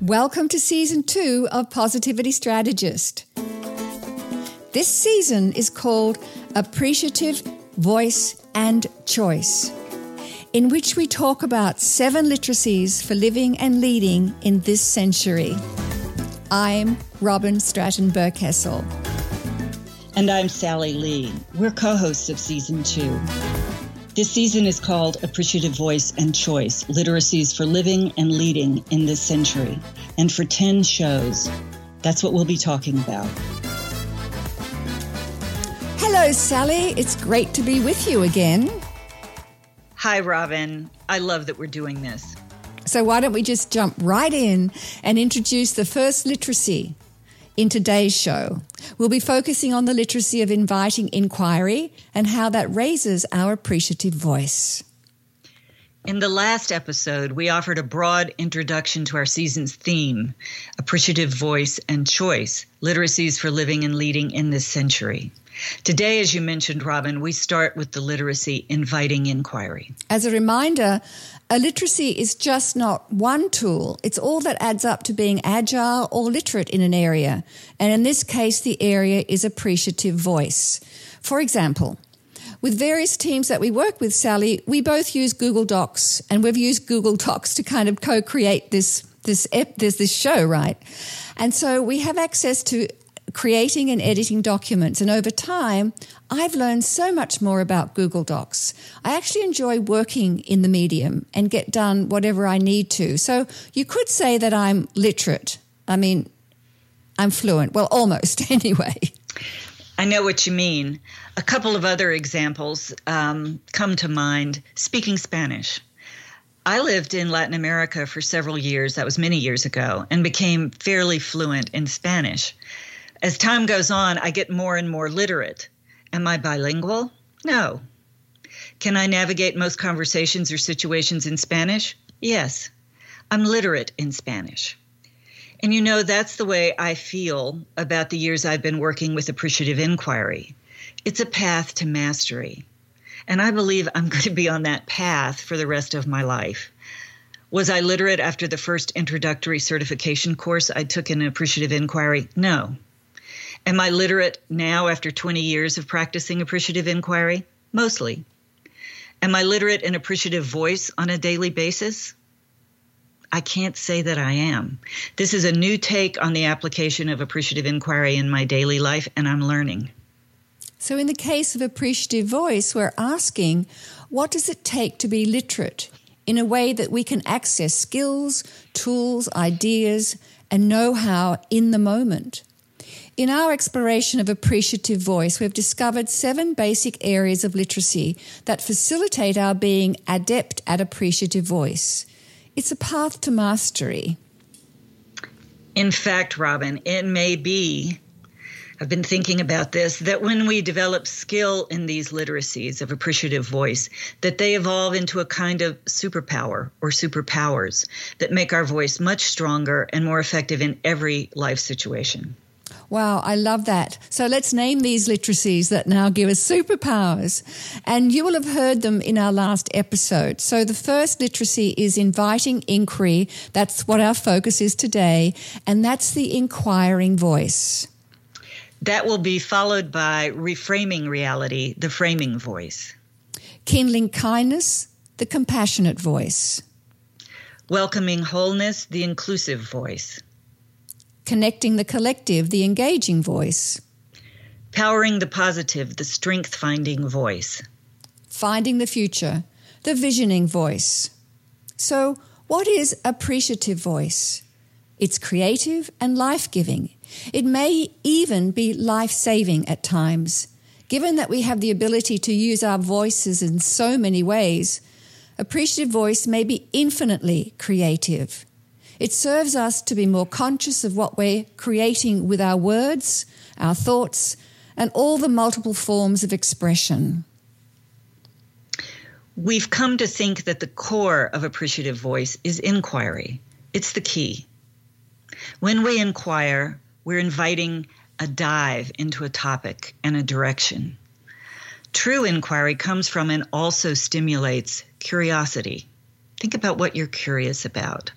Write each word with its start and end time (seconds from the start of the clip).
Welcome 0.00 0.48
to 0.50 0.60
season 0.60 1.02
two 1.02 1.48
of 1.50 1.70
Positivity 1.70 2.30
Strategist. 2.30 3.24
This 4.72 4.86
season 4.86 5.52
is 5.52 5.70
called 5.70 6.18
Appreciative 6.54 7.40
Voice 7.78 8.42
and 8.54 8.86
Choice, 9.06 9.72
in 10.52 10.68
which 10.68 10.94
we 10.94 11.06
talk 11.06 11.42
about 11.42 11.80
seven 11.80 12.26
literacies 12.26 13.02
for 13.02 13.14
living 13.14 13.58
and 13.58 13.80
leading 13.80 14.34
in 14.42 14.60
this 14.60 14.80
century. 14.80 15.56
I'm 16.50 16.98
Robin 17.20 17.58
Stratton 17.58 18.10
Berkessel. 18.10 18.84
And 20.16 20.30
I'm 20.30 20.48
Sally 20.48 20.92
Lee. 20.92 21.32
We're 21.54 21.70
co 21.70 21.96
hosts 21.96 22.28
of 22.28 22.38
season 22.38 22.82
two. 22.82 23.20
This 24.14 24.30
season 24.30 24.64
is 24.64 24.78
called 24.78 25.24
Appreciative 25.24 25.72
Voice 25.72 26.12
and 26.16 26.32
Choice 26.32 26.84
Literacies 26.84 27.56
for 27.56 27.66
Living 27.66 28.12
and 28.16 28.30
Leading 28.30 28.84
in 28.92 29.06
This 29.06 29.20
Century. 29.20 29.76
And 30.16 30.30
for 30.30 30.44
10 30.44 30.84
shows, 30.84 31.50
that's 32.00 32.22
what 32.22 32.32
we'll 32.32 32.44
be 32.44 32.56
talking 32.56 32.96
about. 32.96 33.26
Hello, 35.98 36.30
Sally. 36.30 36.94
It's 36.96 37.16
great 37.16 37.52
to 37.54 37.62
be 37.62 37.80
with 37.80 38.08
you 38.08 38.22
again. 38.22 38.70
Hi, 39.96 40.20
Robin. 40.20 40.90
I 41.08 41.18
love 41.18 41.46
that 41.46 41.58
we're 41.58 41.66
doing 41.66 42.00
this. 42.02 42.36
So, 42.84 43.02
why 43.02 43.18
don't 43.18 43.32
we 43.32 43.42
just 43.42 43.72
jump 43.72 43.96
right 43.98 44.32
in 44.32 44.70
and 45.02 45.18
introduce 45.18 45.72
the 45.72 45.84
first 45.84 46.24
literacy 46.24 46.94
in 47.56 47.68
today's 47.68 48.16
show? 48.16 48.62
We'll 48.98 49.08
be 49.08 49.20
focusing 49.20 49.72
on 49.72 49.84
the 49.84 49.94
literacy 49.94 50.42
of 50.42 50.50
inviting 50.50 51.08
inquiry 51.12 51.92
and 52.14 52.28
how 52.28 52.50
that 52.50 52.74
raises 52.74 53.26
our 53.32 53.52
appreciative 53.52 54.14
voice. 54.14 54.84
In 56.06 56.18
the 56.18 56.28
last 56.28 56.70
episode, 56.70 57.32
we 57.32 57.48
offered 57.48 57.78
a 57.78 57.82
broad 57.82 58.34
introduction 58.36 59.06
to 59.06 59.16
our 59.16 59.24
season's 59.24 59.74
theme 59.74 60.34
appreciative 60.78 61.32
voice 61.32 61.80
and 61.88 62.06
choice, 62.06 62.66
literacies 62.82 63.40
for 63.40 63.50
living 63.50 63.84
and 63.84 63.94
leading 63.94 64.30
in 64.30 64.50
this 64.50 64.66
century. 64.66 65.32
Today, 65.82 66.20
as 66.20 66.34
you 66.34 66.42
mentioned, 66.42 66.84
Robin, 66.84 67.22
we 67.22 67.32
start 67.32 67.74
with 67.74 67.92
the 67.92 68.02
literacy 68.02 68.66
inviting 68.68 69.24
inquiry. 69.24 69.94
As 70.10 70.26
a 70.26 70.30
reminder, 70.30 71.00
a 71.48 71.58
literacy 71.58 72.10
is 72.10 72.34
just 72.34 72.76
not 72.76 73.10
one 73.10 73.48
tool, 73.48 73.98
it's 74.02 74.18
all 74.18 74.40
that 74.40 74.58
adds 74.60 74.84
up 74.84 75.04
to 75.04 75.14
being 75.14 75.40
agile 75.42 76.08
or 76.10 76.24
literate 76.24 76.68
in 76.68 76.82
an 76.82 76.92
area. 76.92 77.44
And 77.80 77.90
in 77.90 78.02
this 78.02 78.24
case, 78.24 78.60
the 78.60 78.80
area 78.82 79.24
is 79.26 79.42
appreciative 79.42 80.16
voice. 80.16 80.80
For 81.22 81.40
example, 81.40 81.98
with 82.64 82.78
various 82.78 83.18
teams 83.18 83.48
that 83.48 83.60
we 83.60 83.70
work 83.70 84.00
with, 84.00 84.14
Sally, 84.14 84.62
we 84.66 84.80
both 84.80 85.14
use 85.14 85.34
Google 85.34 85.66
Docs, 85.66 86.22
and 86.30 86.42
we've 86.42 86.56
used 86.56 86.86
Google 86.86 87.14
Docs 87.14 87.52
to 87.56 87.62
kind 87.62 87.90
of 87.90 88.00
co-create 88.00 88.70
this 88.70 89.02
this 89.24 89.46
ep, 89.52 89.76
this 89.76 89.96
this 89.96 90.10
show, 90.10 90.42
right? 90.42 90.78
And 91.36 91.52
so 91.52 91.82
we 91.82 91.98
have 91.98 92.16
access 92.16 92.62
to 92.62 92.88
creating 93.34 93.90
and 93.90 94.00
editing 94.00 94.40
documents. 94.40 95.02
And 95.02 95.10
over 95.10 95.30
time, 95.30 95.92
I've 96.30 96.54
learned 96.54 96.84
so 96.84 97.12
much 97.12 97.42
more 97.42 97.60
about 97.60 97.94
Google 97.94 98.24
Docs. 98.24 98.72
I 99.04 99.14
actually 99.14 99.44
enjoy 99.44 99.80
working 99.80 100.38
in 100.38 100.62
the 100.62 100.68
medium 100.68 101.26
and 101.34 101.50
get 101.50 101.70
done 101.70 102.08
whatever 102.08 102.46
I 102.46 102.56
need 102.56 102.88
to. 102.92 103.18
So 103.18 103.46
you 103.74 103.84
could 103.84 104.08
say 104.08 104.38
that 104.38 104.54
I'm 104.54 104.88
literate. 104.94 105.58
I 105.86 105.96
mean, 105.96 106.30
I'm 107.18 107.30
fluent. 107.30 107.74
Well, 107.74 107.88
almost 107.90 108.50
anyway. 108.50 108.96
I 109.96 110.06
know 110.06 110.22
what 110.22 110.46
you 110.46 110.52
mean. 110.52 111.00
A 111.36 111.42
couple 111.42 111.76
of 111.76 111.84
other 111.84 112.10
examples 112.10 112.92
um, 113.06 113.60
come 113.72 113.96
to 113.96 114.08
mind. 114.08 114.62
Speaking 114.74 115.16
Spanish. 115.16 115.80
I 116.66 116.80
lived 116.80 117.14
in 117.14 117.30
Latin 117.30 117.54
America 117.54 118.06
for 118.06 118.20
several 118.20 118.56
years, 118.56 118.94
that 118.94 119.04
was 119.04 119.18
many 119.18 119.36
years 119.36 119.66
ago, 119.66 120.06
and 120.10 120.24
became 120.24 120.70
fairly 120.70 121.18
fluent 121.18 121.70
in 121.70 121.86
Spanish. 121.86 122.56
As 123.22 123.38
time 123.38 123.66
goes 123.66 123.90
on, 123.90 124.18
I 124.18 124.30
get 124.30 124.50
more 124.50 124.76
and 124.76 124.90
more 124.90 125.10
literate. 125.10 125.68
Am 126.12 126.26
I 126.26 126.38
bilingual? 126.38 127.12
No. 127.44 127.80
Can 128.78 128.96
I 128.96 129.06
navigate 129.06 129.56
most 129.56 129.76
conversations 129.76 130.50
or 130.52 130.58
situations 130.58 131.26
in 131.26 131.36
Spanish? 131.36 131.96
Yes. 132.20 132.70
I'm 133.30 133.44
literate 133.44 133.92
in 133.98 134.10
Spanish. 134.12 134.78
And 135.64 135.72
you 135.72 135.80
know, 135.80 136.02
that's 136.02 136.36
the 136.36 136.44
way 136.44 136.74
I 136.78 136.92
feel 136.92 137.62
about 137.74 138.10
the 138.10 138.18
years 138.18 138.44
I've 138.44 138.60
been 138.60 138.80
working 138.80 139.14
with 139.14 139.30
appreciative 139.30 139.78
inquiry. 139.78 140.54
It's 141.06 141.20
a 141.20 141.24
path 141.24 141.76
to 141.76 141.86
mastery. 141.86 142.66
And 143.26 143.40
I 143.40 143.50
believe 143.50 143.88
I'm 143.94 144.10
going 144.10 144.24
to 144.24 144.30
be 144.30 144.50
on 144.50 144.64
that 144.64 144.84
path 144.84 145.40
for 145.40 145.56
the 145.56 145.66
rest 145.66 145.94
of 145.94 146.06
my 146.06 146.20
life. 146.20 146.70
Was 147.50 147.70
I 147.70 147.80
literate 147.80 148.20
after 148.20 148.46
the 148.46 148.58
first 148.58 148.90
introductory 148.90 149.58
certification 149.58 150.34
course 150.34 150.70
I 150.70 150.84
took 150.84 151.10
in 151.10 151.22
appreciative 151.22 151.72
inquiry? 151.72 152.28
No. 152.36 152.76
Am 153.64 153.80
I 153.80 153.88
literate 153.88 154.36
now 154.50 154.88
after 154.88 155.10
20 155.10 155.40
years 155.40 155.78
of 155.78 155.88
practicing 155.88 156.42
appreciative 156.42 156.88
inquiry? 156.88 157.46
Mostly. 157.72 158.26
Am 159.22 159.34
I 159.34 159.44
literate 159.44 159.80
in 159.80 159.94
appreciative 159.94 160.44
voice 160.44 160.90
on 160.98 161.08
a 161.08 161.16
daily 161.16 161.48
basis? 161.48 162.12
I 163.34 163.40
can't 163.40 163.76
say 163.76 164.00
that 164.00 164.16
I 164.16 164.30
am. 164.30 164.78
This 165.16 165.34
is 165.34 165.44
a 165.44 165.50
new 165.50 165.76
take 165.76 166.22
on 166.22 166.34
the 166.34 166.44
application 166.44 167.08
of 167.08 167.20
appreciative 167.20 167.66
inquiry 167.66 168.14
in 168.14 168.30
my 168.30 168.44
daily 168.44 168.78
life, 168.78 169.08
and 169.16 169.26
I'm 169.26 169.40
learning. 169.40 169.90
So, 170.78 170.96
in 170.98 171.08
the 171.08 171.14
case 171.14 171.56
of 171.56 171.60
appreciative 171.60 172.28
voice, 172.28 172.76
we're 172.76 172.94
asking 172.96 173.66
what 174.08 174.30
does 174.30 174.48
it 174.48 174.62
take 174.62 174.98
to 174.98 175.08
be 175.08 175.24
literate 175.24 175.90
in 176.26 176.38
a 176.38 176.44
way 176.44 176.72
that 176.74 176.92
we 176.92 177.02
can 177.02 177.22
access 177.26 177.74
skills, 177.74 178.44
tools, 178.72 179.28
ideas, 179.34 180.16
and 180.48 180.68
know 180.68 180.94
how 180.94 181.38
in 181.50 181.72
the 181.72 181.78
moment? 181.80 182.44
In 183.16 183.30
our 183.30 183.50
exploration 183.50 184.20
of 184.20 184.28
appreciative 184.28 185.00
voice, 185.00 185.40
we've 185.40 185.52
discovered 185.52 186.08
seven 186.08 186.54
basic 186.54 187.04
areas 187.04 187.42
of 187.42 187.56
literacy 187.56 188.16
that 188.44 188.62
facilitate 188.62 189.36
our 189.36 189.56
being 189.56 189.96
adept 190.06 190.62
at 190.68 190.80
appreciative 190.80 191.44
voice. 191.44 192.06
It's 192.56 192.70
a 192.70 192.76
path 192.76 193.20
to 193.22 193.32
mastery. 193.32 194.16
In 195.74 195.90
fact, 195.90 196.38
Robin, 196.38 196.80
it 196.84 197.04
may 197.04 197.34
be, 197.34 197.98
I've 198.80 198.88
been 198.88 199.02
thinking 199.02 199.40
about 199.40 199.72
this, 199.72 199.98
that 199.98 200.22
when 200.22 200.46
we 200.46 200.62
develop 200.62 201.08
skill 201.08 201.66
in 201.66 201.86
these 201.86 202.12
literacies 202.12 202.80
of 202.80 202.92
appreciative 202.92 203.44
voice, 203.44 203.90
that 204.20 204.38
they 204.38 204.54
evolve 204.54 204.94
into 204.94 205.18
a 205.18 205.24
kind 205.24 205.62
of 205.62 205.84
superpower 205.86 206.70
or 206.80 206.90
superpowers 206.90 207.88
that 208.18 208.30
make 208.30 208.52
our 208.52 208.64
voice 208.64 209.00
much 209.00 209.24
stronger 209.24 209.88
and 209.92 210.04
more 210.04 210.20
effective 210.20 210.62
in 210.62 210.78
every 210.84 211.30
life 211.34 211.58
situation. 211.58 212.36
Wow, 212.94 213.22
I 213.24 213.34
love 213.34 213.64
that. 213.64 213.98
So 214.08 214.26
let's 214.26 214.52
name 214.52 214.78
these 214.78 215.08
literacies 215.08 215.70
that 215.70 215.88
now 215.88 216.10
give 216.10 216.28
us 216.28 216.38
superpowers. 216.38 217.42
And 217.84 218.12
you 218.12 218.24
will 218.24 218.34
have 218.34 218.44
heard 218.44 218.82
them 218.82 219.00
in 219.00 219.18
our 219.18 219.32
last 219.32 219.68
episode. 219.74 220.40
So 220.40 220.64
the 220.64 220.74
first 220.74 221.20
literacy 221.20 221.74
is 221.76 221.98
inviting 221.98 222.62
inquiry. 222.68 223.28
That's 223.52 223.88
what 223.88 224.00
our 224.00 224.14
focus 224.14 224.60
is 224.60 224.76
today. 224.76 225.34
And 225.66 225.84
that's 225.84 226.12
the 226.12 226.36
inquiring 226.36 227.16
voice. 227.16 227.88
That 228.82 229.06
will 229.06 229.18
be 229.18 229.40
followed 229.40 229.90
by 229.90 230.30
reframing 230.30 231.08
reality, 231.08 231.74
the 231.76 231.90
framing 231.90 232.38
voice. 232.38 232.94
Kindling 233.64 234.08
kindness, 234.08 234.86
the 235.16 235.26
compassionate 235.26 235.98
voice. 235.98 236.62
Welcoming 237.68 238.20
wholeness, 238.20 238.84
the 238.84 239.02
inclusive 239.02 239.58
voice 239.68 240.20
connecting 241.24 241.76
the 241.76 241.84
collective, 241.84 242.50
the 242.50 242.64
engaging 242.64 243.22
voice. 243.22 243.80
Powering 244.72 245.18
the 245.18 245.26
positive, 245.26 245.96
the 245.96 246.04
strength 246.04 246.54
finding 246.54 247.08
voice. 247.08 247.62
Finding 248.28 248.78
the 248.78 248.86
future, 248.86 249.44
the 249.84 249.94
visioning 249.94 250.46
voice. 250.46 251.10
So, 251.76 252.18
what 252.46 252.66
is 252.66 253.00
appreciative 253.04 253.78
voice? 253.78 254.42
It's 254.98 255.18
creative 255.18 255.90
and 256.00 256.16
life 256.16 256.50
giving. 256.50 256.90
It 257.32 257.44
may 257.44 257.88
even 258.02 258.50
be 258.50 258.72
life 258.72 259.10
saving 259.10 259.68
at 259.68 259.82
times. 259.82 260.48
Given 260.88 261.16
that 261.16 261.30
we 261.30 261.42
have 261.42 261.60
the 261.60 261.70
ability 261.70 262.18
to 262.18 262.32
use 262.32 262.62
our 262.62 262.78
voices 262.78 263.42
in 263.42 263.58
so 263.58 263.96
many 263.98 264.22
ways, 264.22 264.80
appreciative 265.38 265.92
voice 265.92 266.26
may 266.26 266.44
be 266.44 266.68
infinitely 266.72 267.54
creative. 267.58 268.44
It 269.00 269.12
serves 269.12 269.56
us 269.56 269.82
to 269.82 269.94
be 269.94 270.06
more 270.06 270.26
conscious 270.26 270.84
of 270.84 270.96
what 270.96 271.16
we're 271.16 271.46
creating 271.56 272.28
with 272.28 272.40
our 272.40 272.56
words, 272.56 273.26
our 273.58 273.74
thoughts, 273.74 274.36
and 274.76 274.90
all 274.94 275.18
the 275.18 275.28
multiple 275.28 275.74
forms 275.74 276.22
of 276.22 276.32
expression. 276.32 277.24
We've 279.36 279.68
come 279.68 279.98
to 279.98 280.06
think 280.06 280.44
that 280.44 280.60
the 280.60 280.68
core 280.68 281.26
of 281.26 281.42
appreciative 281.42 281.96
voice 281.96 282.38
is 282.44 282.60
inquiry. 282.60 283.40
It's 283.72 283.92
the 283.92 284.00
key. 284.00 284.46
When 285.58 285.82
we 285.82 286.00
inquire, 286.00 286.80
we're 287.04 287.18
inviting 287.18 287.86
a 288.20 288.28
dive 288.28 288.92
into 288.96 289.24
a 289.24 289.28
topic 289.28 289.96
and 290.04 290.16
a 290.16 290.22
direction. 290.22 290.96
True 291.92 292.24
inquiry 292.24 292.76
comes 292.76 293.08
from 293.08 293.30
and 293.30 293.44
also 293.52 293.94
stimulates 293.94 294.84
curiosity. 295.00 295.88
Think 296.40 296.54
about 296.54 296.78
what 296.78 296.94
you're 296.94 297.06
curious 297.08 297.64
about. 297.64 298.12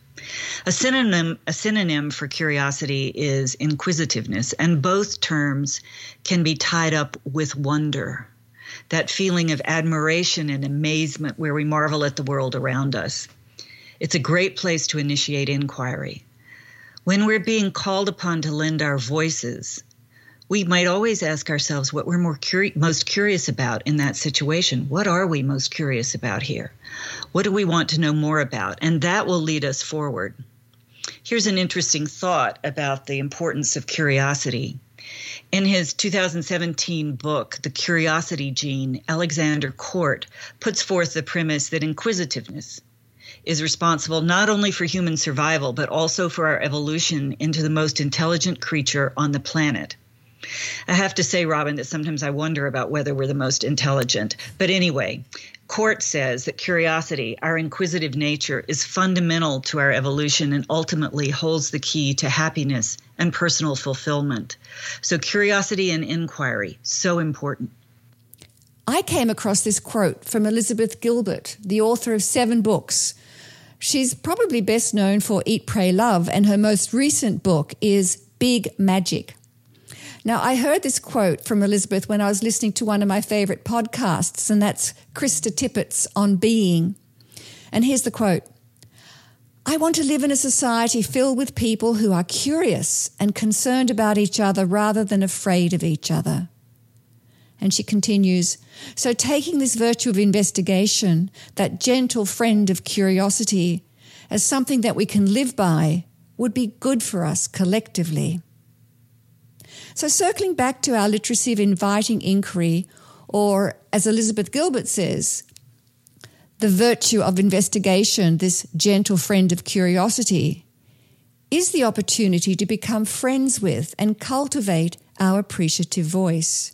A 0.66 0.72
synonym, 0.72 1.40
a 1.48 1.54
synonym 1.54 2.12
for 2.12 2.28
curiosity 2.28 3.12
is 3.14 3.56
inquisitiveness, 3.56 4.54
and 4.54 4.82
both 4.82 5.22
terms 5.22 5.82
can 6.24 6.44
be 6.44 6.56
tied 6.56 6.94
up 6.94 7.18
with 7.24 7.56
wonder, 7.56 8.28
that 8.90 9.10
feeling 9.10 9.52
of 9.52 9.62
admiration 9.64 10.50
and 10.50 10.66
amazement 10.66 11.40
where 11.40 11.54
we 11.54 11.64
marvel 11.64 12.04
at 12.04 12.16
the 12.16 12.24
world 12.24 12.56
around 12.56 12.96
us. 12.96 13.28
It's 14.00 14.16
a 14.16 14.20
great 14.20 14.56
place 14.56 14.88
to 14.88 15.00
initiate 15.00 15.50
inquiry. 15.50 16.24
When 17.04 17.26
we're 17.26 17.40
being 17.40 17.72
called 17.72 18.10
upon 18.10 18.42
to 18.42 18.52
lend 18.52 18.82
our 18.82 18.98
voices, 18.98 19.84
we 20.50 20.64
might 20.64 20.88
always 20.88 21.24
ask 21.24 21.50
ourselves 21.50 21.92
what 21.92 22.08
we're 22.08 22.18
more 22.18 22.38
curi- 22.38 22.76
most 22.76 23.06
curious 23.06 23.50
about 23.50 23.84
in 23.86 23.98
that 23.98 24.16
situation. 24.16 24.88
What 24.88 25.06
are 25.06 25.28
we 25.28 25.44
most 25.44 25.72
curious 25.72 26.16
about 26.16 26.42
here? 26.42 26.72
What 27.34 27.44
do 27.44 27.52
we 27.52 27.66
want 27.66 27.90
to 27.90 28.00
know 28.00 28.14
more 28.14 28.40
about? 28.40 28.80
And 28.82 29.02
that 29.02 29.28
will 29.28 29.42
lead 29.42 29.66
us 29.66 29.82
forward. 29.82 30.36
Here's 31.22 31.48
an 31.48 31.58
interesting 31.58 32.08
thought 32.08 32.60
about 32.64 33.08
the 33.08 33.20
importance 33.20 33.76
of 33.76 33.88
curiosity. 33.88 34.80
In 35.52 35.66
his 35.66 35.94
2017 35.94 37.16
book, 37.16 37.60
The 37.62 37.70
Curiosity 37.70 38.52
Gene, 38.52 39.02
Alexander 39.10 39.72
Court 39.72 40.28
puts 40.62 40.82
forth 40.82 41.14
the 41.14 41.24
premise 41.24 41.70
that 41.70 41.84
inquisitiveness 41.84 42.80
is 43.44 43.62
responsible 43.62 44.22
not 44.22 44.50
only 44.50 44.72
for 44.72 44.86
human 44.86 45.18
survival, 45.18 45.74
but 45.74 45.90
also 45.90 46.30
for 46.30 46.48
our 46.48 46.62
evolution 46.62 47.36
into 47.40 47.62
the 47.62 47.70
most 47.70 48.00
intelligent 48.00 48.62
creature 48.62 49.12
on 49.18 49.34
the 49.34 49.40
planet. 49.40 49.98
I 50.88 50.94
have 50.94 51.16
to 51.16 51.24
say, 51.24 51.46
Robin, 51.46 51.76
that 51.76 51.86
sometimes 51.86 52.24
I 52.24 52.30
wonder 52.30 52.68
about 52.68 52.92
whether 52.92 53.14
we're 53.14 53.28
the 53.28 53.34
most 53.34 53.64
intelligent. 53.64 54.36
But 54.58 54.70
anyway, 54.70 55.24
Court 55.68 56.02
says 56.02 56.46
that 56.46 56.58
curiosity, 56.58 57.38
our 57.42 57.58
inquisitive 57.58 58.16
nature, 58.16 58.64
is 58.68 58.84
fundamental 58.84 59.62
to 59.62 59.80
our 59.80 59.92
evolution 59.92 60.54
and 60.54 60.66
ultimately 60.70 61.30
holds 61.30 61.72
the 61.72 61.80
key 61.80 62.14
to 62.16 62.30
happiness 62.30 62.98
and 63.18 63.34
personal 63.34 63.76
fulfillment. 63.76 64.56
So, 65.02 65.18
curiosity 65.18 65.92
and 65.92 66.04
inquiry, 66.04 66.80
so 66.84 67.20
important. 67.20 67.72
I 68.88 69.02
came 69.02 69.30
across 69.30 69.64
this 69.64 69.82
quote 69.82 70.24
from 70.24 70.46
Elizabeth 70.46 71.02
Gilbert, 71.02 71.58
the 71.60 71.82
author 71.82 72.14
of 72.14 72.24
seven 72.24 72.62
books. 72.62 73.14
She's 73.80 74.14
probably 74.14 74.62
best 74.62 74.94
known 74.94 75.20
for 75.20 75.44
Eat, 75.46 75.68
Pray, 75.68 75.92
Love, 75.92 76.30
and 76.30 76.46
her 76.46 76.58
most 76.58 76.94
recent 76.94 77.44
book 77.44 77.74
is 77.82 78.16
Big 78.40 78.70
Magic. 78.80 79.36
Now, 80.28 80.42
I 80.42 80.58
heard 80.58 80.84
this 80.84 81.00
quote 81.00 81.46
from 81.46 81.64
Elizabeth 81.64 82.10
when 82.10 82.20
I 82.20 82.28
was 82.28 82.44
listening 82.44 82.74
to 82.74 82.86
one 82.86 83.02
of 83.02 83.08
my 83.08 83.22
favorite 83.22 83.64
podcasts, 83.64 84.50
and 84.50 84.62
that's 84.62 84.94
Krista 85.14 85.50
Tippett's 85.50 86.06
On 86.18 86.36
Being. 86.36 86.98
And 87.72 87.86
here's 87.86 88.02
the 88.02 88.12
quote 88.12 88.44
I 89.66 89.78
want 89.78 89.96
to 89.96 90.04
live 90.04 90.26
in 90.26 90.32
a 90.32 90.36
society 90.36 91.02
filled 91.02 91.38
with 91.38 91.56
people 91.56 91.94
who 91.94 92.12
are 92.12 92.26
curious 92.26 93.10
and 93.22 93.34
concerned 93.34 93.90
about 93.90 94.18
each 94.18 94.38
other 94.38 94.66
rather 94.66 95.06
than 95.06 95.24
afraid 95.24 95.72
of 95.72 95.82
each 95.82 96.12
other. 96.12 96.50
And 97.62 97.74
she 97.74 97.84
continues 97.84 98.58
So, 98.96 99.14
taking 99.14 99.60
this 99.60 99.76
virtue 99.76 100.10
of 100.10 100.20
investigation, 100.20 101.32
that 101.56 101.80
gentle 101.80 102.26
friend 102.26 102.70
of 102.70 102.84
curiosity, 102.84 103.86
as 104.30 104.44
something 104.44 104.82
that 104.82 104.98
we 104.98 105.06
can 105.06 105.34
live 105.34 105.56
by, 105.56 106.04
would 106.36 106.54
be 106.54 106.76
good 106.82 107.02
for 107.02 107.24
us 107.24 107.48
collectively. 107.48 108.42
So, 109.98 110.08
circling 110.08 110.54
back 110.54 110.84
to 110.84 110.96
our 110.96 111.10
literacy 111.10 111.54
of 111.54 111.60
inviting 111.60 112.22
inquiry, 112.22 112.86
or 113.28 113.80
as 113.92 114.06
Elizabeth 114.06 114.52
Gilbert 114.52 114.88
says, 114.88 115.42
the 116.60 116.70
virtue 116.70 117.24
of 117.24 117.40
investigation, 117.40 118.38
this 118.38 118.68
gentle 118.76 119.18
friend 119.18 119.52
of 119.52 119.64
curiosity, 119.64 120.68
is 121.50 121.72
the 121.72 121.84
opportunity 121.84 122.54
to 122.54 122.66
become 122.68 123.06
friends 123.06 123.60
with 123.60 123.96
and 123.98 124.20
cultivate 124.20 124.98
our 125.20 125.40
appreciative 125.40 126.06
voice. 126.06 126.74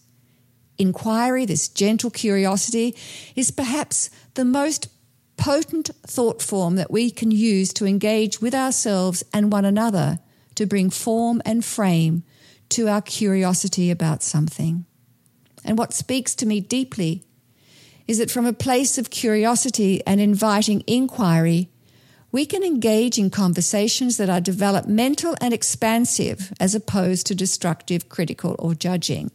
Inquiry, 0.78 1.46
this 1.46 1.70
gentle 1.70 2.12
curiosity, 2.12 2.94
is 3.38 3.52
perhaps 3.52 4.10
the 4.34 4.44
most 4.44 4.90
potent 5.38 5.92
thought 6.06 6.42
form 6.42 6.76
that 6.76 6.92
we 6.92 7.10
can 7.10 7.32
use 7.32 7.72
to 7.72 7.86
engage 7.86 8.42
with 8.42 8.54
ourselves 8.54 9.24
and 9.34 9.50
one 9.50 9.64
another 9.64 10.20
to 10.56 10.66
bring 10.66 10.90
form 10.90 11.42
and 11.46 11.64
frame 11.64 12.26
to 12.74 12.88
our 12.88 13.02
curiosity 13.02 13.92
about 13.92 14.24
something. 14.24 14.86
And 15.64 15.78
what 15.78 15.94
speaks 15.94 16.36
to 16.36 16.46
me 16.46 16.60
deeply 16.60 17.24
is 18.08 18.18
that 18.18 18.32
from 18.32 18.46
a 18.46 18.54
place 18.54 18.98
of 18.98 19.10
curiosity 19.10 20.02
and 20.06 20.20
inviting 20.20 20.84
inquiry, 20.88 21.70
we 22.32 22.46
can 22.48 22.64
engage 22.64 23.20
in 23.20 23.30
conversations 23.30 24.18
that 24.18 24.30
are 24.30 24.42
developmental 24.42 25.36
and 25.40 25.54
expansive 25.54 26.52
as 26.60 26.74
opposed 26.74 27.28
to 27.28 27.36
destructive, 27.36 28.10
critical, 28.10 28.56
or 28.58 28.74
judging. 28.74 29.32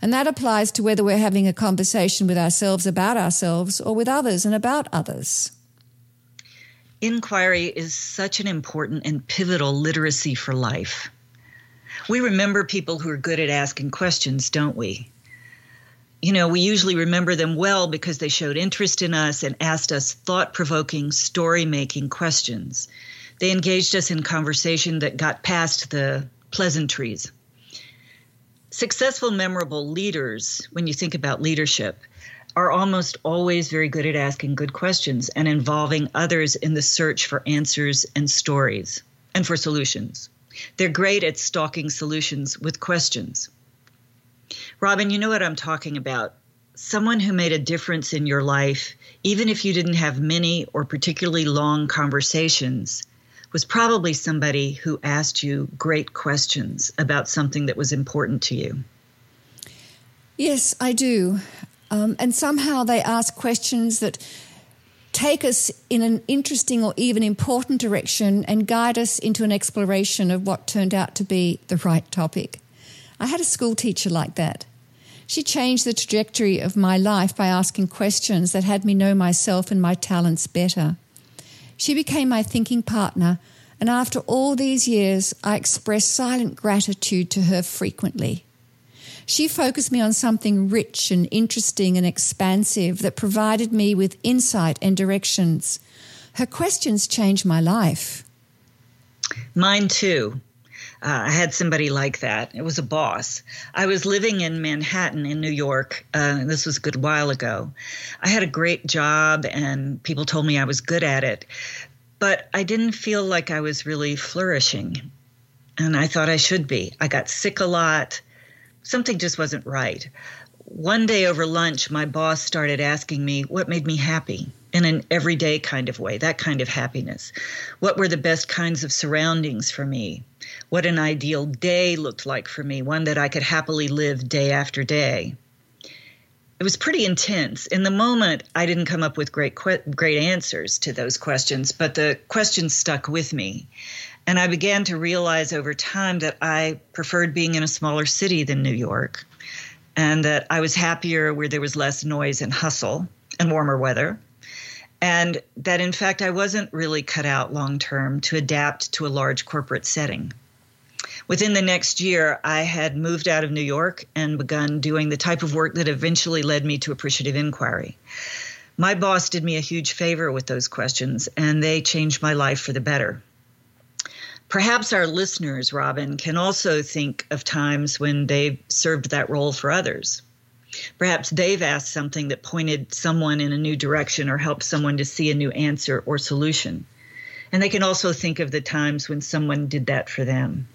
And 0.00 0.12
that 0.12 0.28
applies 0.28 0.70
to 0.72 0.84
whether 0.84 1.02
we're 1.02 1.18
having 1.18 1.48
a 1.48 1.52
conversation 1.52 2.28
with 2.28 2.38
ourselves 2.38 2.86
about 2.86 3.16
ourselves 3.16 3.80
or 3.80 3.94
with 3.94 4.06
others 4.06 4.46
and 4.46 4.54
about 4.54 4.86
others. 4.92 5.50
Inquiry 7.00 7.66
is 7.66 7.94
such 7.94 8.38
an 8.38 8.46
important 8.46 9.04
and 9.04 9.26
pivotal 9.26 9.74
literacy 9.74 10.34
for 10.34 10.54
life. 10.54 11.10
We 12.08 12.20
remember 12.20 12.64
people 12.64 13.00
who 13.00 13.10
are 13.10 13.16
good 13.16 13.40
at 13.40 13.50
asking 13.50 13.90
questions, 13.90 14.50
don't 14.50 14.76
we? 14.76 15.10
You 16.22 16.32
know, 16.32 16.48
we 16.48 16.60
usually 16.60 16.94
remember 16.94 17.34
them 17.34 17.56
well 17.56 17.88
because 17.88 18.18
they 18.18 18.28
showed 18.28 18.56
interest 18.56 19.02
in 19.02 19.12
us 19.12 19.42
and 19.42 19.56
asked 19.60 19.90
us 19.90 20.12
thought 20.12 20.54
provoking, 20.54 21.10
story 21.10 21.64
making 21.64 22.08
questions. 22.08 22.88
They 23.40 23.50
engaged 23.50 23.94
us 23.96 24.10
in 24.10 24.22
conversation 24.22 25.00
that 25.00 25.16
got 25.16 25.42
past 25.42 25.90
the 25.90 26.28
pleasantries. 26.50 27.32
Successful, 28.70 29.30
memorable 29.30 29.88
leaders, 29.88 30.66
when 30.72 30.86
you 30.86 30.94
think 30.94 31.14
about 31.14 31.42
leadership, 31.42 32.00
are 32.54 32.70
almost 32.70 33.18
always 33.22 33.68
very 33.68 33.88
good 33.88 34.06
at 34.06 34.16
asking 34.16 34.54
good 34.54 34.72
questions 34.72 35.28
and 35.28 35.46
involving 35.46 36.08
others 36.14 36.56
in 36.56 36.72
the 36.74 36.82
search 36.82 37.26
for 37.26 37.42
answers 37.46 38.06
and 38.14 38.30
stories 38.30 39.02
and 39.34 39.46
for 39.46 39.56
solutions. 39.56 40.30
They're 40.76 40.88
great 40.88 41.24
at 41.24 41.38
stalking 41.38 41.90
solutions 41.90 42.58
with 42.58 42.80
questions. 42.80 43.48
Robin, 44.80 45.10
you 45.10 45.18
know 45.18 45.28
what 45.28 45.42
I'm 45.42 45.56
talking 45.56 45.96
about. 45.96 46.34
Someone 46.74 47.20
who 47.20 47.32
made 47.32 47.52
a 47.52 47.58
difference 47.58 48.12
in 48.12 48.26
your 48.26 48.42
life, 48.42 48.94
even 49.22 49.48
if 49.48 49.64
you 49.64 49.72
didn't 49.72 49.94
have 49.94 50.20
many 50.20 50.66
or 50.72 50.84
particularly 50.84 51.46
long 51.46 51.88
conversations, 51.88 53.02
was 53.52 53.64
probably 53.64 54.12
somebody 54.12 54.72
who 54.72 55.00
asked 55.02 55.42
you 55.42 55.68
great 55.78 56.12
questions 56.12 56.92
about 56.98 57.28
something 57.28 57.66
that 57.66 57.76
was 57.76 57.92
important 57.92 58.42
to 58.42 58.54
you. 58.54 58.84
Yes, 60.36 60.74
I 60.80 60.92
do. 60.92 61.40
Um, 61.90 62.16
and 62.18 62.34
somehow 62.34 62.84
they 62.84 63.00
ask 63.00 63.34
questions 63.34 64.00
that 64.00 64.18
take 65.16 65.44
us 65.44 65.70
in 65.88 66.02
an 66.02 66.22
interesting 66.28 66.84
or 66.84 66.92
even 66.98 67.22
important 67.22 67.80
direction 67.80 68.44
and 68.44 68.66
guide 68.66 68.98
us 68.98 69.18
into 69.18 69.44
an 69.44 69.50
exploration 69.50 70.30
of 70.30 70.46
what 70.46 70.66
turned 70.66 70.92
out 70.92 71.14
to 71.14 71.24
be 71.24 71.58
the 71.68 71.78
right 71.78 72.08
topic. 72.10 72.60
I 73.18 73.24
had 73.24 73.40
a 73.40 73.44
school 73.44 73.74
teacher 73.74 74.10
like 74.10 74.34
that. 74.34 74.66
She 75.26 75.42
changed 75.42 75.86
the 75.86 75.94
trajectory 75.94 76.60
of 76.60 76.76
my 76.76 76.98
life 76.98 77.34
by 77.34 77.46
asking 77.46 77.88
questions 77.88 78.52
that 78.52 78.64
had 78.64 78.84
me 78.84 78.92
know 78.92 79.14
myself 79.14 79.70
and 79.70 79.80
my 79.80 79.94
talents 79.94 80.46
better. 80.46 80.96
She 81.78 81.94
became 81.94 82.28
my 82.28 82.42
thinking 82.42 82.82
partner, 82.82 83.38
and 83.80 83.88
after 83.88 84.20
all 84.20 84.54
these 84.54 84.86
years, 84.86 85.34
I 85.42 85.56
express 85.56 86.04
silent 86.04 86.56
gratitude 86.56 87.30
to 87.30 87.42
her 87.42 87.62
frequently. 87.62 88.45
She 89.28 89.48
focused 89.48 89.90
me 89.90 90.00
on 90.00 90.12
something 90.12 90.68
rich 90.68 91.10
and 91.10 91.26
interesting 91.32 91.98
and 91.98 92.06
expansive 92.06 93.02
that 93.02 93.16
provided 93.16 93.72
me 93.72 93.92
with 93.92 94.16
insight 94.22 94.78
and 94.80 94.96
directions. 94.96 95.80
Her 96.34 96.46
questions 96.46 97.08
changed 97.08 97.44
my 97.44 97.60
life. 97.60 98.24
Mine 99.56 99.88
too. 99.88 100.40
Uh, 101.02 101.24
I 101.26 101.30
had 101.30 101.52
somebody 101.52 101.90
like 101.90 102.20
that. 102.20 102.54
It 102.54 102.62
was 102.62 102.78
a 102.78 102.84
boss. 102.84 103.42
I 103.74 103.86
was 103.86 104.06
living 104.06 104.42
in 104.42 104.62
Manhattan 104.62 105.26
in 105.26 105.40
New 105.40 105.50
York. 105.50 106.06
Uh, 106.14 106.44
this 106.44 106.64
was 106.64 106.76
a 106.76 106.80
good 106.80 106.96
while 106.96 107.30
ago. 107.30 107.72
I 108.22 108.28
had 108.28 108.44
a 108.44 108.46
great 108.46 108.86
job, 108.86 109.44
and 109.44 110.00
people 110.02 110.24
told 110.24 110.46
me 110.46 110.56
I 110.56 110.64
was 110.64 110.80
good 110.80 111.02
at 111.02 111.24
it. 111.24 111.46
But 112.20 112.48
I 112.54 112.62
didn't 112.62 112.92
feel 112.92 113.24
like 113.24 113.50
I 113.50 113.60
was 113.60 113.86
really 113.86 114.14
flourishing. 114.14 115.10
And 115.78 115.96
I 115.96 116.06
thought 116.06 116.28
I 116.28 116.36
should 116.36 116.66
be. 116.66 116.92
I 117.00 117.08
got 117.08 117.28
sick 117.28 117.60
a 117.60 117.66
lot 117.66 118.20
something 118.86 119.18
just 119.18 119.38
wasn't 119.38 119.66
right. 119.66 120.08
One 120.64 121.06
day 121.06 121.26
over 121.26 121.46
lunch, 121.46 121.90
my 121.90 122.06
boss 122.06 122.40
started 122.42 122.80
asking 122.80 123.24
me 123.24 123.42
what 123.42 123.68
made 123.68 123.86
me 123.86 123.96
happy 123.96 124.52
in 124.72 124.84
an 124.84 125.04
everyday 125.10 125.58
kind 125.58 125.88
of 125.88 125.98
way, 126.00 126.18
that 126.18 126.38
kind 126.38 126.60
of 126.60 126.68
happiness. 126.68 127.32
What 127.80 127.96
were 127.96 128.08
the 128.08 128.16
best 128.16 128.48
kinds 128.48 128.84
of 128.84 128.92
surroundings 128.92 129.70
for 129.70 129.84
me? 129.86 130.24
What 130.68 130.86
an 130.86 130.98
ideal 130.98 131.46
day 131.46 131.96
looked 131.96 132.26
like 132.26 132.48
for 132.48 132.62
me, 132.62 132.82
one 132.82 133.04
that 133.04 133.18
I 133.18 133.28
could 133.28 133.42
happily 133.42 133.88
live 133.88 134.28
day 134.28 134.52
after 134.52 134.84
day. 134.84 135.34
it 136.58 136.64
was 136.64 136.76
pretty 136.76 137.04
intense. 137.04 137.66
In 137.66 137.82
the 137.82 137.90
moment, 137.90 138.44
I 138.54 138.66
didn't 138.66 138.86
come 138.86 139.02
up 139.02 139.16
with 139.16 139.32
great 139.32 139.54
great 139.54 140.18
answers 140.18 140.78
to 140.80 140.92
those 140.92 141.18
questions, 141.18 141.72
but 141.72 141.94
the 141.94 142.18
questions 142.28 142.74
stuck 142.74 143.08
with 143.08 143.32
me. 143.32 143.68
And 144.26 144.38
I 144.38 144.48
began 144.48 144.84
to 144.84 144.96
realize 144.96 145.52
over 145.52 145.72
time 145.72 146.18
that 146.20 146.36
I 146.42 146.80
preferred 146.92 147.32
being 147.32 147.54
in 147.54 147.62
a 147.62 147.68
smaller 147.68 148.06
city 148.06 148.42
than 148.42 148.62
New 148.62 148.74
York, 148.74 149.24
and 149.94 150.24
that 150.24 150.48
I 150.50 150.60
was 150.60 150.74
happier 150.74 151.32
where 151.32 151.48
there 151.48 151.60
was 151.60 151.76
less 151.76 152.04
noise 152.04 152.42
and 152.42 152.52
hustle 152.52 153.08
and 153.38 153.50
warmer 153.50 153.78
weather. 153.78 154.18
And 155.00 155.40
that 155.58 155.80
in 155.80 155.92
fact, 155.92 156.22
I 156.22 156.30
wasn't 156.30 156.72
really 156.72 157.02
cut 157.02 157.26
out 157.26 157.52
long 157.52 157.78
term 157.78 158.20
to 158.22 158.36
adapt 158.36 158.92
to 158.94 159.06
a 159.06 159.08
large 159.08 159.44
corporate 159.44 159.86
setting. 159.86 160.32
Within 161.28 161.52
the 161.52 161.62
next 161.62 162.00
year, 162.00 162.40
I 162.42 162.62
had 162.62 162.96
moved 162.96 163.28
out 163.28 163.44
of 163.44 163.50
New 163.50 163.60
York 163.60 164.06
and 164.14 164.38
begun 164.38 164.80
doing 164.80 165.08
the 165.08 165.16
type 165.16 165.42
of 165.42 165.54
work 165.54 165.74
that 165.74 165.88
eventually 165.88 166.42
led 166.42 166.64
me 166.64 166.78
to 166.78 166.92
appreciative 166.92 167.36
inquiry. 167.36 167.96
My 168.76 168.94
boss 168.94 169.28
did 169.30 169.42
me 169.42 169.56
a 169.56 169.60
huge 169.60 169.92
favor 169.92 170.30
with 170.30 170.46
those 170.46 170.68
questions, 170.68 171.28
and 171.36 171.62
they 171.62 171.80
changed 171.80 172.22
my 172.22 172.34
life 172.34 172.60
for 172.60 172.72
the 172.72 172.80
better. 172.80 173.22
Perhaps 174.48 174.92
our 174.92 175.06
listeners, 175.06 175.72
Robin, 175.72 176.16
can 176.16 176.36
also 176.36 176.82
think 176.82 177.26
of 177.30 177.42
times 177.42 177.98
when 177.98 178.26
they've 178.26 178.58
served 178.68 179.10
that 179.10 179.28
role 179.28 179.52
for 179.52 179.70
others. 179.70 180.22
Perhaps 180.98 181.30
they've 181.30 181.62
asked 181.62 181.92
something 181.92 182.28
that 182.28 182.42
pointed 182.42 182.94
someone 182.94 183.40
in 183.40 183.52
a 183.52 183.58
new 183.58 183.76
direction 183.76 184.28
or 184.28 184.36
helped 184.36 184.62
someone 184.62 184.98
to 184.98 185.04
see 185.04 185.30
a 185.30 185.34
new 185.34 185.50
answer 185.50 186.02
or 186.06 186.18
solution. 186.18 186.86
And 187.50 187.62
they 187.62 187.68
can 187.68 187.82
also 187.82 188.12
think 188.12 188.38
of 188.38 188.50
the 188.50 188.60
times 188.60 189.08
when 189.08 189.20
someone 189.20 189.68
did 189.68 189.86
that 189.86 190.08
for 190.08 190.24
them. 190.24 190.68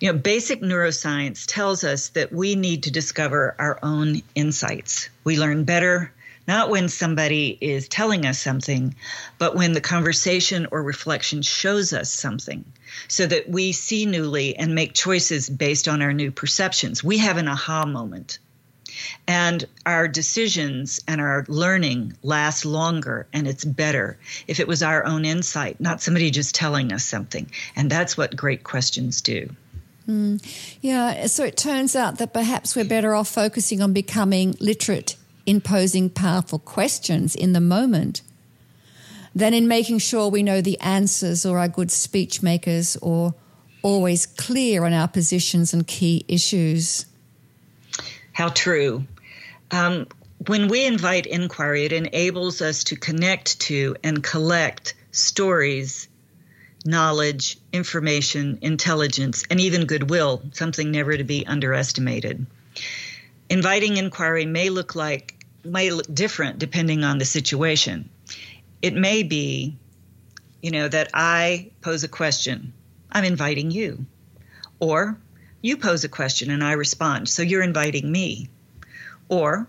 You 0.00 0.12
know, 0.12 0.18
basic 0.18 0.60
neuroscience 0.60 1.44
tells 1.46 1.84
us 1.84 2.10
that 2.10 2.32
we 2.32 2.54
need 2.54 2.84
to 2.84 2.90
discover 2.90 3.54
our 3.58 3.78
own 3.82 4.22
insights. 4.34 5.08
We 5.24 5.38
learn 5.38 5.64
better 5.64 6.12
not 6.48 6.70
when 6.70 6.88
somebody 6.88 7.56
is 7.60 7.88
telling 7.88 8.24
us 8.24 8.40
something, 8.40 8.94
but 9.36 9.54
when 9.54 9.74
the 9.74 9.82
conversation 9.82 10.66
or 10.70 10.82
reflection 10.82 11.42
shows 11.42 11.92
us 11.92 12.10
something 12.10 12.64
so 13.06 13.26
that 13.26 13.50
we 13.50 13.72
see 13.72 14.06
newly 14.06 14.56
and 14.56 14.74
make 14.74 14.94
choices 14.94 15.50
based 15.50 15.86
on 15.86 16.00
our 16.00 16.14
new 16.14 16.32
perceptions. 16.32 17.04
We 17.04 17.18
have 17.18 17.36
an 17.36 17.48
aha 17.48 17.84
moment. 17.84 18.38
And 19.28 19.64
our 19.84 20.08
decisions 20.08 21.00
and 21.06 21.20
our 21.20 21.44
learning 21.48 22.14
last 22.22 22.64
longer 22.64 23.26
and 23.32 23.46
it's 23.46 23.64
better 23.64 24.18
if 24.48 24.58
it 24.58 24.66
was 24.66 24.82
our 24.82 25.04
own 25.04 25.26
insight, 25.26 25.78
not 25.80 26.00
somebody 26.00 26.30
just 26.30 26.54
telling 26.54 26.92
us 26.94 27.04
something. 27.04 27.50
And 27.76 27.90
that's 27.90 28.16
what 28.16 28.34
great 28.34 28.64
questions 28.64 29.20
do. 29.20 29.50
Mm. 30.08 30.42
Yeah, 30.80 31.26
so 31.26 31.44
it 31.44 31.58
turns 31.58 31.94
out 31.94 32.16
that 32.16 32.32
perhaps 32.32 32.74
we're 32.74 32.86
better 32.86 33.14
off 33.14 33.28
focusing 33.28 33.82
on 33.82 33.92
becoming 33.92 34.56
literate 34.58 35.16
in 35.48 35.62
posing 35.62 36.10
powerful 36.10 36.58
questions 36.58 37.34
in 37.34 37.54
the 37.54 37.60
moment 37.60 38.20
than 39.34 39.54
in 39.54 39.66
making 39.66 39.98
sure 39.98 40.28
we 40.28 40.42
know 40.42 40.60
the 40.60 40.78
answers 40.78 41.46
or 41.46 41.58
are 41.58 41.68
good 41.68 41.90
speech 41.90 42.42
makers 42.42 42.98
or 43.00 43.34
always 43.82 44.26
clear 44.26 44.84
on 44.84 44.92
our 44.92 45.08
positions 45.08 45.72
and 45.72 45.86
key 45.86 46.22
issues. 46.28 47.06
How 48.32 48.50
true. 48.50 49.04
Um, 49.70 50.06
when 50.48 50.68
we 50.68 50.84
invite 50.84 51.24
inquiry, 51.24 51.86
it 51.86 51.94
enables 51.94 52.60
us 52.60 52.84
to 52.84 52.96
connect 52.96 53.58
to 53.60 53.96
and 54.04 54.22
collect 54.22 54.94
stories 55.12 56.08
knowledge, 56.84 57.58
information, 57.72 58.58
intelligence, 58.60 59.44
and 59.50 59.60
even 59.60 59.86
goodwill, 59.86 60.42
something 60.52 60.90
never 60.90 61.16
to 61.16 61.24
be 61.24 61.46
underestimated. 61.46 62.46
Inviting 63.50 63.96
inquiry 63.96 64.46
may 64.46 64.68
look 64.68 64.94
like 64.94 65.37
may 65.68 65.90
look 65.90 66.12
different 66.12 66.58
depending 66.58 67.04
on 67.04 67.18
the 67.18 67.24
situation. 67.24 68.08
It 68.82 68.94
may 68.94 69.22
be, 69.22 69.76
you 70.62 70.70
know, 70.70 70.88
that 70.88 71.10
I 71.14 71.70
pose 71.80 72.04
a 72.04 72.08
question. 72.08 72.72
I'm 73.10 73.24
inviting 73.24 73.70
you. 73.70 74.06
Or 74.80 75.18
you 75.60 75.76
pose 75.76 76.04
a 76.04 76.08
question 76.08 76.50
and 76.50 76.62
I 76.62 76.72
respond. 76.72 77.28
So 77.28 77.42
you're 77.42 77.62
inviting 77.62 78.10
me. 78.10 78.48
Or 79.28 79.68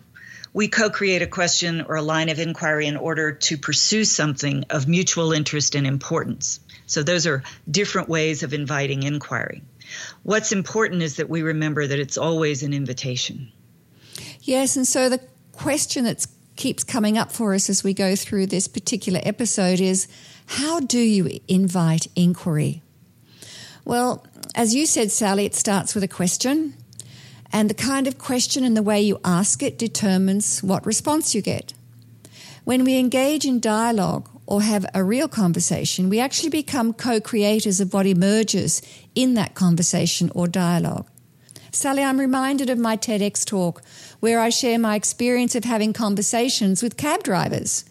we 0.54 0.68
co 0.68 0.90
create 0.90 1.22
a 1.22 1.28
question 1.28 1.82
or 1.82 1.96
a 1.96 2.02
line 2.02 2.30
of 2.30 2.40
inquiry 2.40 2.88
in 2.88 2.98
order 2.98 3.34
to 3.34 3.58
pursue 3.58 4.04
something 4.04 4.66
of 4.70 4.88
mutual 4.88 5.34
interest 5.34 5.76
and 5.76 5.86
importance. 5.86 6.60
So 6.86 7.04
those 7.04 7.28
are 7.28 7.44
different 7.70 8.10
ways 8.10 8.44
of 8.44 8.54
inviting 8.54 9.04
inquiry. 9.04 9.62
What's 10.24 10.52
important 10.52 11.02
is 11.02 11.18
that 11.18 11.30
we 11.30 11.42
remember 11.42 11.86
that 11.86 12.00
it's 12.00 12.18
always 12.18 12.64
an 12.64 12.74
invitation. 12.74 13.52
Yes, 14.42 14.76
and 14.76 14.88
so 14.88 15.10
the 15.10 15.22
question 15.60 16.06
that 16.06 16.26
keeps 16.56 16.86
coming 16.86 17.18
up 17.18 17.34
for 17.34 17.54
us 17.54 17.70
as 17.70 17.84
we 17.84 17.94
go 17.94 18.16
through 18.16 18.48
this 18.48 18.66
particular 18.66 19.20
episode 19.24 19.82
is 19.82 20.08
how 20.46 20.80
do 20.80 21.00
you 21.00 21.40
invite 21.50 22.08
inquiry? 22.16 22.82
Well, 23.84 24.26
as 24.56 24.74
you 24.74 24.86
said, 24.86 25.12
Sally, 25.12 25.44
it 25.46 25.54
starts 25.54 25.94
with 25.94 26.04
a 26.04 26.08
question, 26.08 26.76
and 27.52 27.70
the 27.70 27.74
kind 27.74 28.08
of 28.08 28.18
question 28.18 28.64
and 28.64 28.78
the 28.78 28.82
way 28.82 29.02
you 29.02 29.20
ask 29.26 29.62
it 29.62 29.78
determines 29.78 30.64
what 30.64 30.86
response 30.86 31.36
you 31.36 31.42
get. 31.42 31.74
When 32.64 32.86
we 32.86 32.98
engage 32.98 33.44
in 33.44 33.60
dialogue 33.60 34.30
or 34.46 34.62
have 34.62 34.86
a 34.94 35.04
real 35.04 35.28
conversation, 35.28 36.08
we 36.08 36.22
actually 36.22 36.52
become 36.52 36.94
co 36.94 37.20
creators 37.20 37.82
of 37.82 37.94
what 37.94 38.06
emerges 38.06 38.82
in 39.14 39.34
that 39.34 39.56
conversation 39.56 40.32
or 40.34 40.48
dialogue. 40.48 41.10
Sally, 41.72 42.04
I'm 42.04 42.20
reminded 42.20 42.70
of 42.70 42.78
my 42.78 42.98
TEDx 42.98 43.46
talk 43.46 43.82
where 44.20 44.40
I 44.40 44.50
share 44.50 44.80
my 44.80 44.96
experience 44.96 45.56
of 45.56 45.64
having 45.64 45.94
conversations 45.94 46.82
with 46.82 46.98
cab 46.98 47.24
drivers. 47.24 47.86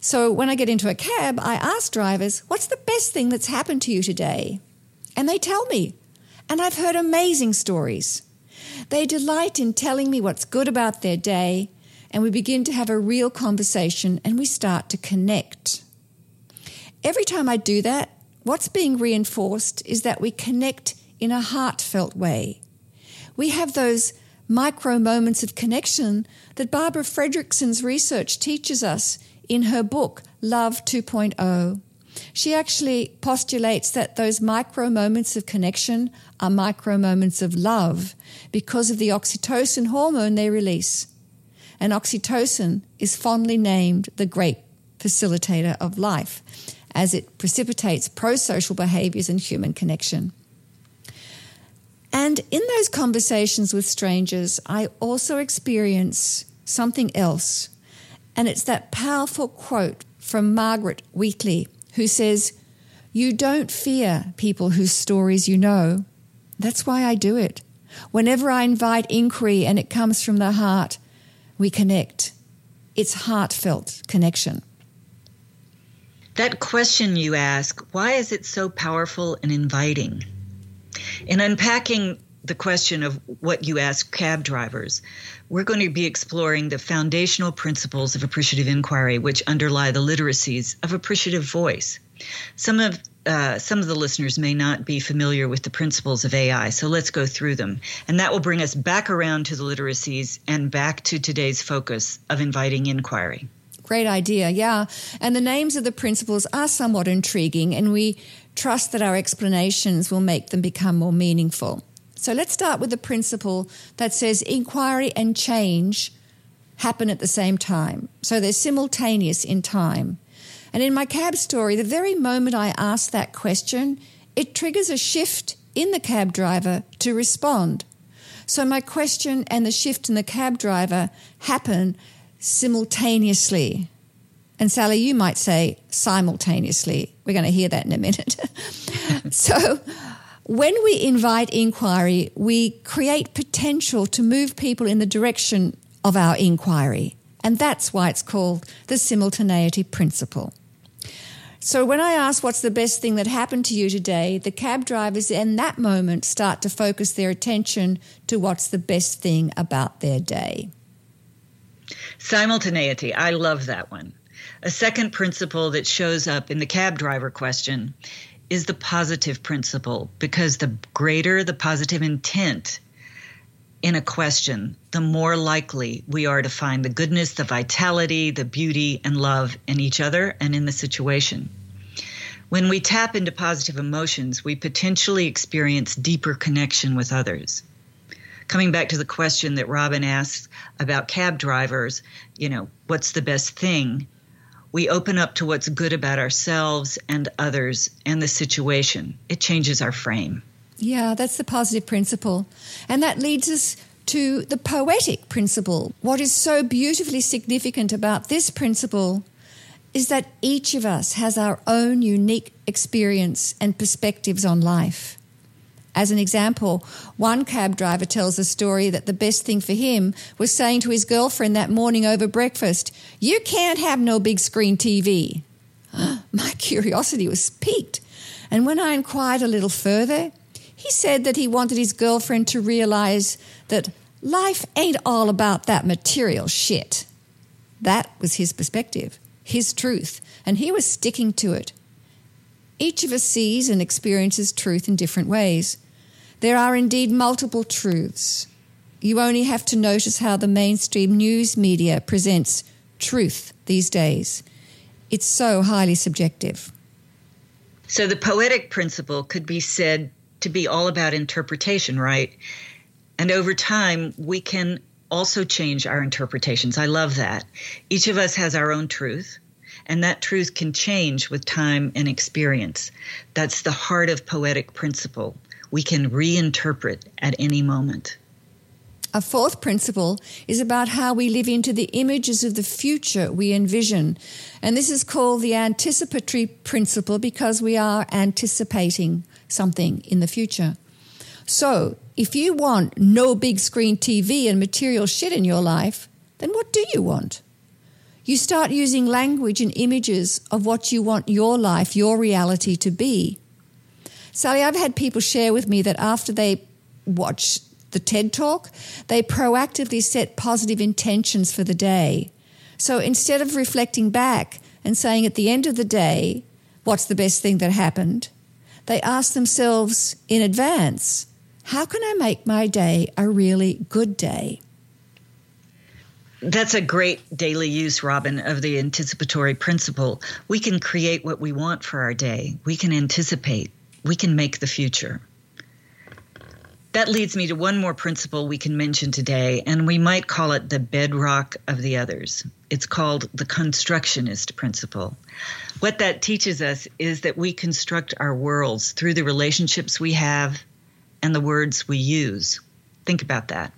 So 0.00 0.32
when 0.32 0.48
I 0.48 0.54
get 0.54 0.68
into 0.68 0.88
a 0.88 0.94
cab, 0.94 1.38
I 1.40 1.54
ask 1.54 1.92
drivers, 1.92 2.40
What's 2.48 2.66
the 2.66 2.78
best 2.86 3.12
thing 3.12 3.28
that's 3.28 3.46
happened 3.46 3.82
to 3.82 3.92
you 3.92 4.02
today? 4.02 4.60
And 5.16 5.28
they 5.28 5.38
tell 5.38 5.66
me. 5.66 5.94
And 6.48 6.62
I've 6.62 6.78
heard 6.78 6.96
amazing 6.96 7.52
stories. 7.52 8.22
They 8.88 9.04
delight 9.04 9.58
in 9.58 9.74
telling 9.74 10.10
me 10.10 10.20
what's 10.20 10.44
good 10.44 10.68
about 10.68 11.02
their 11.02 11.16
day 11.16 11.70
and 12.10 12.22
we 12.22 12.30
begin 12.30 12.64
to 12.64 12.72
have 12.72 12.88
a 12.88 12.98
real 12.98 13.30
conversation 13.30 14.20
and 14.24 14.38
we 14.38 14.44
start 14.44 14.88
to 14.88 14.96
connect. 14.96 15.82
Every 17.04 17.24
time 17.24 17.48
I 17.48 17.56
do 17.56 17.82
that, 17.82 18.10
what's 18.44 18.68
being 18.68 18.96
reinforced 18.96 19.82
is 19.86 20.02
that 20.02 20.20
we 20.20 20.30
connect 20.30 20.94
in 21.20 21.30
a 21.30 21.40
heartfelt 21.40 22.16
way. 22.16 22.62
We 23.38 23.50
have 23.50 23.72
those 23.72 24.12
micro 24.48 24.98
moments 24.98 25.44
of 25.44 25.54
connection 25.54 26.26
that 26.56 26.72
Barbara 26.72 27.04
Fredrickson's 27.04 27.84
research 27.84 28.40
teaches 28.40 28.82
us 28.82 29.18
in 29.48 29.62
her 29.62 29.84
book, 29.84 30.22
Love 30.42 30.84
2.0. 30.84 31.80
She 32.32 32.52
actually 32.52 33.16
postulates 33.20 33.92
that 33.92 34.16
those 34.16 34.40
micro 34.40 34.90
moments 34.90 35.36
of 35.36 35.46
connection 35.46 36.10
are 36.40 36.50
micro 36.50 36.98
moments 36.98 37.40
of 37.40 37.54
love 37.54 38.16
because 38.50 38.90
of 38.90 38.98
the 38.98 39.10
oxytocin 39.10 39.86
hormone 39.86 40.34
they 40.34 40.50
release 40.50 41.06
and 41.78 41.92
oxytocin 41.92 42.82
is 42.98 43.14
fondly 43.14 43.56
named 43.56 44.08
the 44.16 44.26
great 44.26 44.58
facilitator 44.98 45.76
of 45.80 45.96
life 45.96 46.42
as 46.92 47.14
it 47.14 47.38
precipitates 47.38 48.08
pro 48.08 48.34
social 48.34 48.74
behaviors 48.74 49.28
and 49.28 49.38
human 49.38 49.72
connection. 49.72 50.32
And 52.12 52.40
in 52.50 52.62
those 52.76 52.88
conversations 52.88 53.74
with 53.74 53.86
strangers, 53.86 54.60
I 54.66 54.88
also 55.00 55.38
experience 55.38 56.44
something 56.64 57.14
else. 57.16 57.68
And 58.34 58.48
it's 58.48 58.64
that 58.64 58.92
powerful 58.92 59.48
quote 59.48 60.04
from 60.18 60.54
Margaret 60.54 61.02
Wheatley, 61.12 61.68
who 61.94 62.06
says, 62.06 62.52
You 63.12 63.32
don't 63.32 63.70
fear 63.70 64.32
people 64.36 64.70
whose 64.70 64.92
stories 64.92 65.48
you 65.48 65.58
know. 65.58 66.04
That's 66.58 66.86
why 66.86 67.04
I 67.04 67.14
do 67.14 67.36
it. 67.36 67.62
Whenever 68.10 68.50
I 68.50 68.62
invite 68.62 69.06
inquiry 69.10 69.64
and 69.64 69.78
it 69.78 69.90
comes 69.90 70.22
from 70.22 70.36
the 70.36 70.52
heart, 70.52 70.98
we 71.56 71.70
connect. 71.70 72.32
It's 72.94 73.14
heartfelt 73.14 74.02
connection. 74.06 74.62
That 76.34 76.60
question 76.60 77.16
you 77.16 77.34
ask, 77.34 77.84
why 77.92 78.12
is 78.12 78.30
it 78.30 78.46
so 78.46 78.68
powerful 78.68 79.36
and 79.42 79.50
inviting? 79.50 80.22
In 81.26 81.40
unpacking 81.40 82.18
the 82.44 82.54
question 82.54 83.02
of 83.02 83.20
what 83.40 83.64
you 83.64 83.78
ask 83.78 84.14
cab 84.14 84.42
drivers, 84.42 85.02
we're 85.48 85.64
going 85.64 85.80
to 85.80 85.90
be 85.90 86.06
exploring 86.06 86.68
the 86.68 86.78
foundational 86.78 87.52
principles 87.52 88.14
of 88.14 88.22
appreciative 88.22 88.68
inquiry, 88.68 89.18
which 89.18 89.42
underlie 89.46 89.90
the 89.90 90.00
literacies 90.00 90.76
of 90.82 90.92
appreciative 90.92 91.44
voice. 91.44 91.98
Some 92.56 92.80
of 92.80 92.98
uh, 93.26 93.58
some 93.58 93.78
of 93.78 93.86
the 93.86 93.94
listeners 93.94 94.38
may 94.38 94.54
not 94.54 94.86
be 94.86 95.00
familiar 95.00 95.48
with 95.48 95.62
the 95.62 95.70
principles 95.70 96.24
of 96.24 96.32
AI, 96.32 96.70
so 96.70 96.88
let's 96.88 97.10
go 97.10 97.26
through 97.26 97.56
them. 97.56 97.80
And 98.08 98.20
that 98.20 98.32
will 98.32 98.40
bring 98.40 98.62
us 98.62 98.74
back 98.74 99.10
around 99.10 99.46
to 99.46 99.56
the 99.56 99.64
literacies 99.64 100.38
and 100.48 100.70
back 100.70 101.04
to 101.04 101.18
today's 101.18 101.60
focus 101.60 102.18
of 102.30 102.40
inviting 102.40 102.86
inquiry. 102.86 103.46
Great 103.82 104.06
idea, 104.06 104.48
yeah. 104.48 104.86
And 105.20 105.36
the 105.36 105.40
names 105.40 105.76
of 105.76 105.84
the 105.84 105.92
principles 105.92 106.46
are 106.52 106.68
somewhat 106.68 107.06
intriguing, 107.06 107.74
and 107.74 107.92
we 107.92 108.18
trust 108.58 108.92
that 108.92 109.02
our 109.02 109.16
explanations 109.16 110.10
will 110.10 110.20
make 110.20 110.50
them 110.50 110.60
become 110.60 110.96
more 110.96 111.12
meaningful. 111.12 111.82
So 112.16 112.32
let's 112.32 112.52
start 112.52 112.80
with 112.80 112.90
the 112.90 112.96
principle 112.96 113.70
that 113.96 114.12
says 114.12 114.42
inquiry 114.42 115.12
and 115.14 115.36
change 115.36 116.12
happen 116.78 117.10
at 117.10 117.20
the 117.20 117.26
same 117.26 117.56
time. 117.56 118.08
So 118.22 118.40
they're 118.40 118.52
simultaneous 118.52 119.44
in 119.44 119.62
time. 119.62 120.18
And 120.72 120.82
in 120.82 120.92
my 120.92 121.06
cab 121.06 121.36
story, 121.36 121.76
the 121.76 121.84
very 121.84 122.14
moment 122.14 122.54
I 122.54 122.74
ask 122.76 123.10
that 123.12 123.32
question, 123.32 124.00
it 124.36 124.54
triggers 124.54 124.90
a 124.90 124.96
shift 124.96 125.56
in 125.74 125.92
the 125.92 126.00
cab 126.00 126.32
driver 126.32 126.82
to 126.98 127.14
respond. 127.14 127.84
So 128.46 128.64
my 128.64 128.80
question 128.80 129.44
and 129.48 129.64
the 129.64 129.70
shift 129.70 130.08
in 130.08 130.14
the 130.14 130.22
cab 130.22 130.58
driver 130.58 131.10
happen 131.40 131.96
simultaneously. 132.38 133.88
And 134.58 134.72
Sally, 134.72 134.96
you 134.96 135.14
might 135.14 135.38
say 135.38 135.78
simultaneously. 135.88 137.14
We're 137.24 137.32
going 137.32 137.44
to 137.44 137.50
hear 137.50 137.68
that 137.68 137.86
in 137.86 137.92
a 137.92 137.98
minute. 137.98 138.36
so, 139.30 139.80
when 140.44 140.74
we 140.82 141.00
invite 141.02 141.50
inquiry, 141.50 142.30
we 142.34 142.70
create 142.70 143.34
potential 143.34 144.06
to 144.06 144.22
move 144.22 144.56
people 144.56 144.86
in 144.86 144.98
the 144.98 145.06
direction 145.06 145.76
of 146.04 146.16
our 146.16 146.36
inquiry. 146.36 147.16
And 147.44 147.58
that's 147.58 147.92
why 147.92 148.08
it's 148.08 148.22
called 148.22 148.64
the 148.86 148.98
simultaneity 148.98 149.84
principle. 149.84 150.52
So 151.60 151.84
when 151.84 152.00
I 152.00 152.12
ask 152.12 152.42
what's 152.42 152.62
the 152.62 152.70
best 152.70 153.02
thing 153.02 153.16
that 153.16 153.26
happened 153.26 153.64
to 153.66 153.74
you 153.74 153.90
today, 153.90 154.38
the 154.38 154.50
cab 154.50 154.84
drivers 154.84 155.30
in 155.30 155.56
that 155.56 155.76
moment 155.76 156.24
start 156.24 156.62
to 156.62 156.70
focus 156.70 157.12
their 157.12 157.30
attention 157.30 157.98
to 158.26 158.38
what's 158.38 158.68
the 158.68 158.78
best 158.78 159.20
thing 159.20 159.52
about 159.56 160.00
their 160.00 160.20
day. 160.20 160.70
Simultaneity. 162.18 163.12
I 163.12 163.30
love 163.30 163.66
that 163.66 163.90
one. 163.90 164.14
A 164.62 164.70
second 164.70 165.12
principle 165.12 165.70
that 165.70 165.86
shows 165.86 166.26
up 166.26 166.50
in 166.50 166.58
the 166.58 166.66
cab 166.66 166.98
driver 166.98 167.30
question 167.30 167.94
is 168.50 168.64
the 168.64 168.74
positive 168.74 169.42
principle 169.42 170.10
because 170.18 170.56
the 170.56 170.74
greater 170.92 171.44
the 171.44 171.54
positive 171.54 172.02
intent 172.02 172.80
in 173.82 173.94
a 173.94 174.00
question, 174.00 174.76
the 174.90 175.00
more 175.00 175.36
likely 175.36 176.02
we 176.08 176.26
are 176.26 176.42
to 176.42 176.48
find 176.48 176.84
the 176.84 176.88
goodness, 176.88 177.34
the 177.34 177.44
vitality, 177.44 178.32
the 178.32 178.44
beauty, 178.44 179.00
and 179.04 179.16
love 179.16 179.56
in 179.68 179.78
each 179.78 180.00
other 180.00 180.36
and 180.40 180.56
in 180.56 180.64
the 180.64 180.72
situation. 180.72 181.48
When 182.48 182.68
we 182.68 182.80
tap 182.80 183.14
into 183.14 183.30
positive 183.30 183.76
emotions, 183.76 184.44
we 184.44 184.56
potentially 184.56 185.26
experience 185.26 185.94
deeper 185.94 186.34
connection 186.34 186.96
with 186.96 187.12
others. 187.12 187.62
Coming 188.48 188.72
back 188.72 188.88
to 188.88 188.98
the 188.98 189.04
question 189.04 189.56
that 189.56 189.68
Robin 189.68 190.02
asked 190.02 190.48
about 190.80 191.06
cab 191.06 191.38
drivers, 191.38 192.02
you 192.36 192.48
know, 192.48 192.68
what's 192.88 193.12
the 193.12 193.22
best 193.22 193.50
thing? 193.50 194.08
We 194.72 194.88
open 194.88 195.18
up 195.18 195.36
to 195.36 195.46
what's 195.46 195.68
good 195.68 195.92
about 195.92 196.18
ourselves 196.18 196.98
and 197.08 197.28
others 197.38 197.90
and 198.04 198.20
the 198.20 198.28
situation. 198.28 199.18
It 199.28 199.40
changes 199.40 199.80
our 199.80 199.92
frame. 199.92 200.42
Yeah, 200.76 201.14
that's 201.14 201.36
the 201.36 201.44
positive 201.44 201.86
principle. 201.86 202.46
And 202.88 203.02
that 203.02 203.18
leads 203.18 203.48
us 203.48 203.76
to 204.06 204.42
the 204.42 204.56
poetic 204.56 205.28
principle. 205.28 205.92
What 206.00 206.20
is 206.20 206.32
so 206.32 206.62
beautifully 206.62 207.20
significant 207.20 207.92
about 207.92 208.28
this 208.28 208.50
principle 208.50 209.24
is 209.92 210.08
that 210.08 210.28
each 210.40 210.74
of 210.74 210.86
us 210.86 211.14
has 211.14 211.36
our 211.36 211.60
own 211.66 212.02
unique 212.02 212.52
experience 212.66 213.54
and 213.60 213.78
perspectives 213.78 214.44
on 214.44 214.60
life. 214.60 215.17
As 215.98 216.12
an 216.12 216.18
example, 216.20 216.86
one 217.16 217.44
cab 217.44 217.76
driver 217.76 218.04
tells 218.04 218.38
a 218.38 218.44
story 218.44 218.88
that 218.88 219.06
the 219.06 219.12
best 219.12 219.42
thing 219.44 219.60
for 219.60 219.72
him 219.72 220.14
was 220.38 220.54
saying 220.54 220.82
to 220.82 220.90
his 220.90 221.04
girlfriend 221.04 221.56
that 221.56 221.70
morning 221.70 222.06
over 222.06 222.28
breakfast, 222.28 222.94
You 223.18 223.40
can't 223.40 223.80
have 223.80 223.98
no 223.98 224.20
big 224.20 224.38
screen 224.38 224.76
TV. 224.76 225.42
My 225.92 226.52
curiosity 226.56 227.26
was 227.26 227.50
piqued, 227.50 228.00
and 228.48 228.64
when 228.64 228.78
I 228.78 228.92
inquired 228.92 229.42
a 229.42 229.48
little 229.48 229.68
further, 229.68 230.30
he 230.54 230.88
said 230.92 231.24
that 231.24 231.34
he 231.34 231.48
wanted 231.48 231.78
his 231.78 231.92
girlfriend 231.92 232.46
to 232.48 232.60
realize 232.60 233.36
that 233.66 233.88
life 234.22 234.64
ain't 234.76 234.98
all 235.04 235.28
about 235.28 235.66
that 235.66 235.84
material 235.84 236.46
shit. 236.46 237.06
That 237.80 238.08
was 238.20 238.34
his 238.34 238.52
perspective, 238.52 239.18
his 239.42 239.72
truth, 239.72 240.20
and 240.46 240.58
he 240.58 240.70
was 240.70 240.86
sticking 240.86 241.32
to 241.32 241.54
it. 241.54 241.72
Each 242.78 243.02
of 243.02 243.10
us 243.10 243.24
sees 243.24 243.68
and 243.68 243.82
experiences 243.82 244.52
truth 244.52 244.86
in 244.86 244.94
different 244.94 245.28
ways. 245.28 245.76
There 246.40 246.56
are 246.56 246.76
indeed 246.76 247.10
multiple 247.10 247.64
truths. 247.64 248.46
You 249.00 249.20
only 249.20 249.44
have 249.44 249.64
to 249.66 249.76
notice 249.76 250.18
how 250.18 250.36
the 250.36 250.46
mainstream 250.46 251.16
news 251.16 251.56
media 251.56 252.00
presents 252.00 252.62
truth 252.98 253.52
these 253.66 253.90
days. 253.90 254.42
It's 255.10 255.26
so 255.26 255.62
highly 255.62 255.94
subjective. 255.96 256.72
So, 257.88 258.06
the 258.06 258.16
poetic 258.16 258.70
principle 258.70 259.24
could 259.24 259.46
be 259.46 259.60
said 259.60 260.10
to 260.40 260.48
be 260.48 260.68
all 260.68 260.86
about 260.88 261.14
interpretation, 261.14 261.98
right? 261.98 262.36
And 263.18 263.32
over 263.32 263.54
time, 263.54 264.14
we 264.16 264.40
can 264.40 264.78
also 265.10 265.42
change 265.44 265.86
our 265.86 266.02
interpretations. 266.02 266.78
I 266.78 266.86
love 266.86 267.16
that. 267.16 267.44
Each 267.90 268.06
of 268.06 268.18
us 268.18 268.36
has 268.36 268.54
our 268.54 268.70
own 268.70 268.86
truth, 268.86 269.38
and 269.86 270.04
that 270.04 270.20
truth 270.20 270.54
can 270.54 270.72
change 270.72 271.30
with 271.30 271.44
time 271.44 271.90
and 271.96 272.06
experience. 272.06 272.92
That's 273.34 273.62
the 273.62 273.72
heart 273.72 274.10
of 274.10 274.26
poetic 274.26 274.74
principle. 274.74 275.36
We 275.70 275.82
can 275.82 276.10
reinterpret 276.10 277.02
at 277.18 277.34
any 277.38 277.62
moment. 277.62 278.16
A 279.14 279.22
fourth 279.22 279.62
principle 279.62 280.18
is 280.46 280.60
about 280.60 280.88
how 280.88 281.14
we 281.14 281.30
live 281.30 281.48
into 281.48 281.72
the 281.72 281.90
images 281.94 282.44
of 282.44 282.54
the 282.54 282.62
future 282.62 283.32
we 283.32 283.54
envision. 283.54 284.18
And 284.60 284.76
this 284.76 284.90
is 284.90 285.02
called 285.02 285.40
the 285.40 285.54
anticipatory 285.54 286.46
principle 286.46 287.18
because 287.18 287.62
we 287.62 287.76
are 287.76 288.06
anticipating 288.12 289.24
something 289.48 290.00
in 290.00 290.20
the 290.20 290.26
future. 290.26 290.76
So, 291.46 291.96
if 292.18 292.34
you 292.34 292.52
want 292.52 292.98
no 292.98 293.34
big 293.34 293.58
screen 293.58 293.96
TV 293.96 294.50
and 294.50 294.60
material 294.60 295.06
shit 295.06 295.32
in 295.32 295.44
your 295.44 295.62
life, 295.62 296.08
then 296.38 296.50
what 296.50 296.72
do 296.72 296.84
you 296.92 297.00
want? 297.00 297.40
You 298.24 298.36
start 298.36 298.70
using 298.70 299.06
language 299.06 299.62
and 299.62 299.72
images 299.74 300.42
of 300.50 300.66
what 300.66 300.92
you 300.92 301.02
want 301.02 301.30
your 301.30 301.56
life, 301.56 301.96
your 301.96 302.18
reality 302.18 302.76
to 302.76 302.90
be. 302.90 303.38
Sally, 304.38 304.62
I've 304.62 304.76
had 304.76 304.94
people 304.94 305.20
share 305.20 305.52
with 305.52 305.66
me 305.66 305.82
that 305.82 305.98
after 305.98 306.32
they 306.32 306.62
watch 307.04 307.58
the 307.90 307.98
TED 307.98 308.32
Talk, 308.32 308.70
they 309.08 309.20
proactively 309.20 310.00
set 310.00 310.36
positive 310.36 310.80
intentions 310.80 311.52
for 311.52 311.64
the 311.64 311.74
day. 311.74 312.30
So 312.76 313.00
instead 313.00 313.40
of 313.40 313.56
reflecting 313.56 314.10
back 314.10 314.60
and 314.84 314.96
saying 314.96 315.26
at 315.26 315.34
the 315.34 315.50
end 315.50 315.66
of 315.66 315.74
the 315.74 315.84
day, 315.84 316.44
what's 316.84 317.06
the 317.06 317.16
best 317.16 317.42
thing 317.42 317.58
that 317.58 317.72
happened, 317.72 318.28
they 318.86 319.00
ask 319.00 319.32
themselves 319.32 320.14
in 320.28 320.40
advance, 320.40 321.26
how 321.64 321.84
can 321.84 322.00
I 322.04 322.14
make 322.16 322.46
my 322.46 322.68
day 322.68 323.08
a 323.16 323.28
really 323.28 323.84
good 323.88 324.16
day? 324.16 324.60
That's 326.40 326.74
a 326.74 326.80
great 326.80 327.36
daily 327.36 327.70
use, 327.70 328.04
Robin, 328.04 328.38
of 328.38 328.62
the 328.62 328.78
anticipatory 328.78 329.56
principle. 329.56 330.22
We 330.46 330.60
can 330.60 330.78
create 330.78 331.24
what 331.24 331.40
we 331.40 331.50
want 331.50 331.82
for 331.82 332.02
our 332.02 332.14
day. 332.14 332.56
We 332.64 332.76
can 332.76 332.92
anticipate. 332.92 333.72
We 334.04 334.16
can 334.16 334.36
make 334.36 334.58
the 334.58 334.66
future. 334.66 335.20
That 336.92 337.08
leads 337.08 337.36
me 337.36 337.48
to 337.48 337.54
one 337.54 337.78
more 337.78 337.94
principle 337.94 338.48
we 338.48 338.58
can 338.58 338.76
mention 338.76 339.12
today, 339.12 339.62
and 339.66 339.86
we 339.86 339.98
might 339.98 340.26
call 340.26 340.52
it 340.52 340.70
the 340.70 340.78
bedrock 340.78 341.56
of 341.66 341.82
the 341.82 341.98
others. 341.98 342.46
It's 342.70 342.86
called 342.86 343.28
the 343.34 343.44
constructionist 343.44 344.56
principle. 344.56 345.16
What 345.80 345.98
that 345.98 346.22
teaches 346.22 346.62
us 346.62 346.88
is 346.98 347.20
that 347.20 347.36
we 347.36 347.52
construct 347.52 348.14
our 348.18 348.34
worlds 348.34 348.92
through 348.92 349.14
the 349.14 349.22
relationships 349.22 350.00
we 350.00 350.14
have 350.14 350.62
and 351.22 351.34
the 351.34 351.40
words 351.40 351.86
we 351.86 351.98
use. 351.98 352.60
Think 353.04 353.22
about 353.22 353.48
that. 353.48 353.72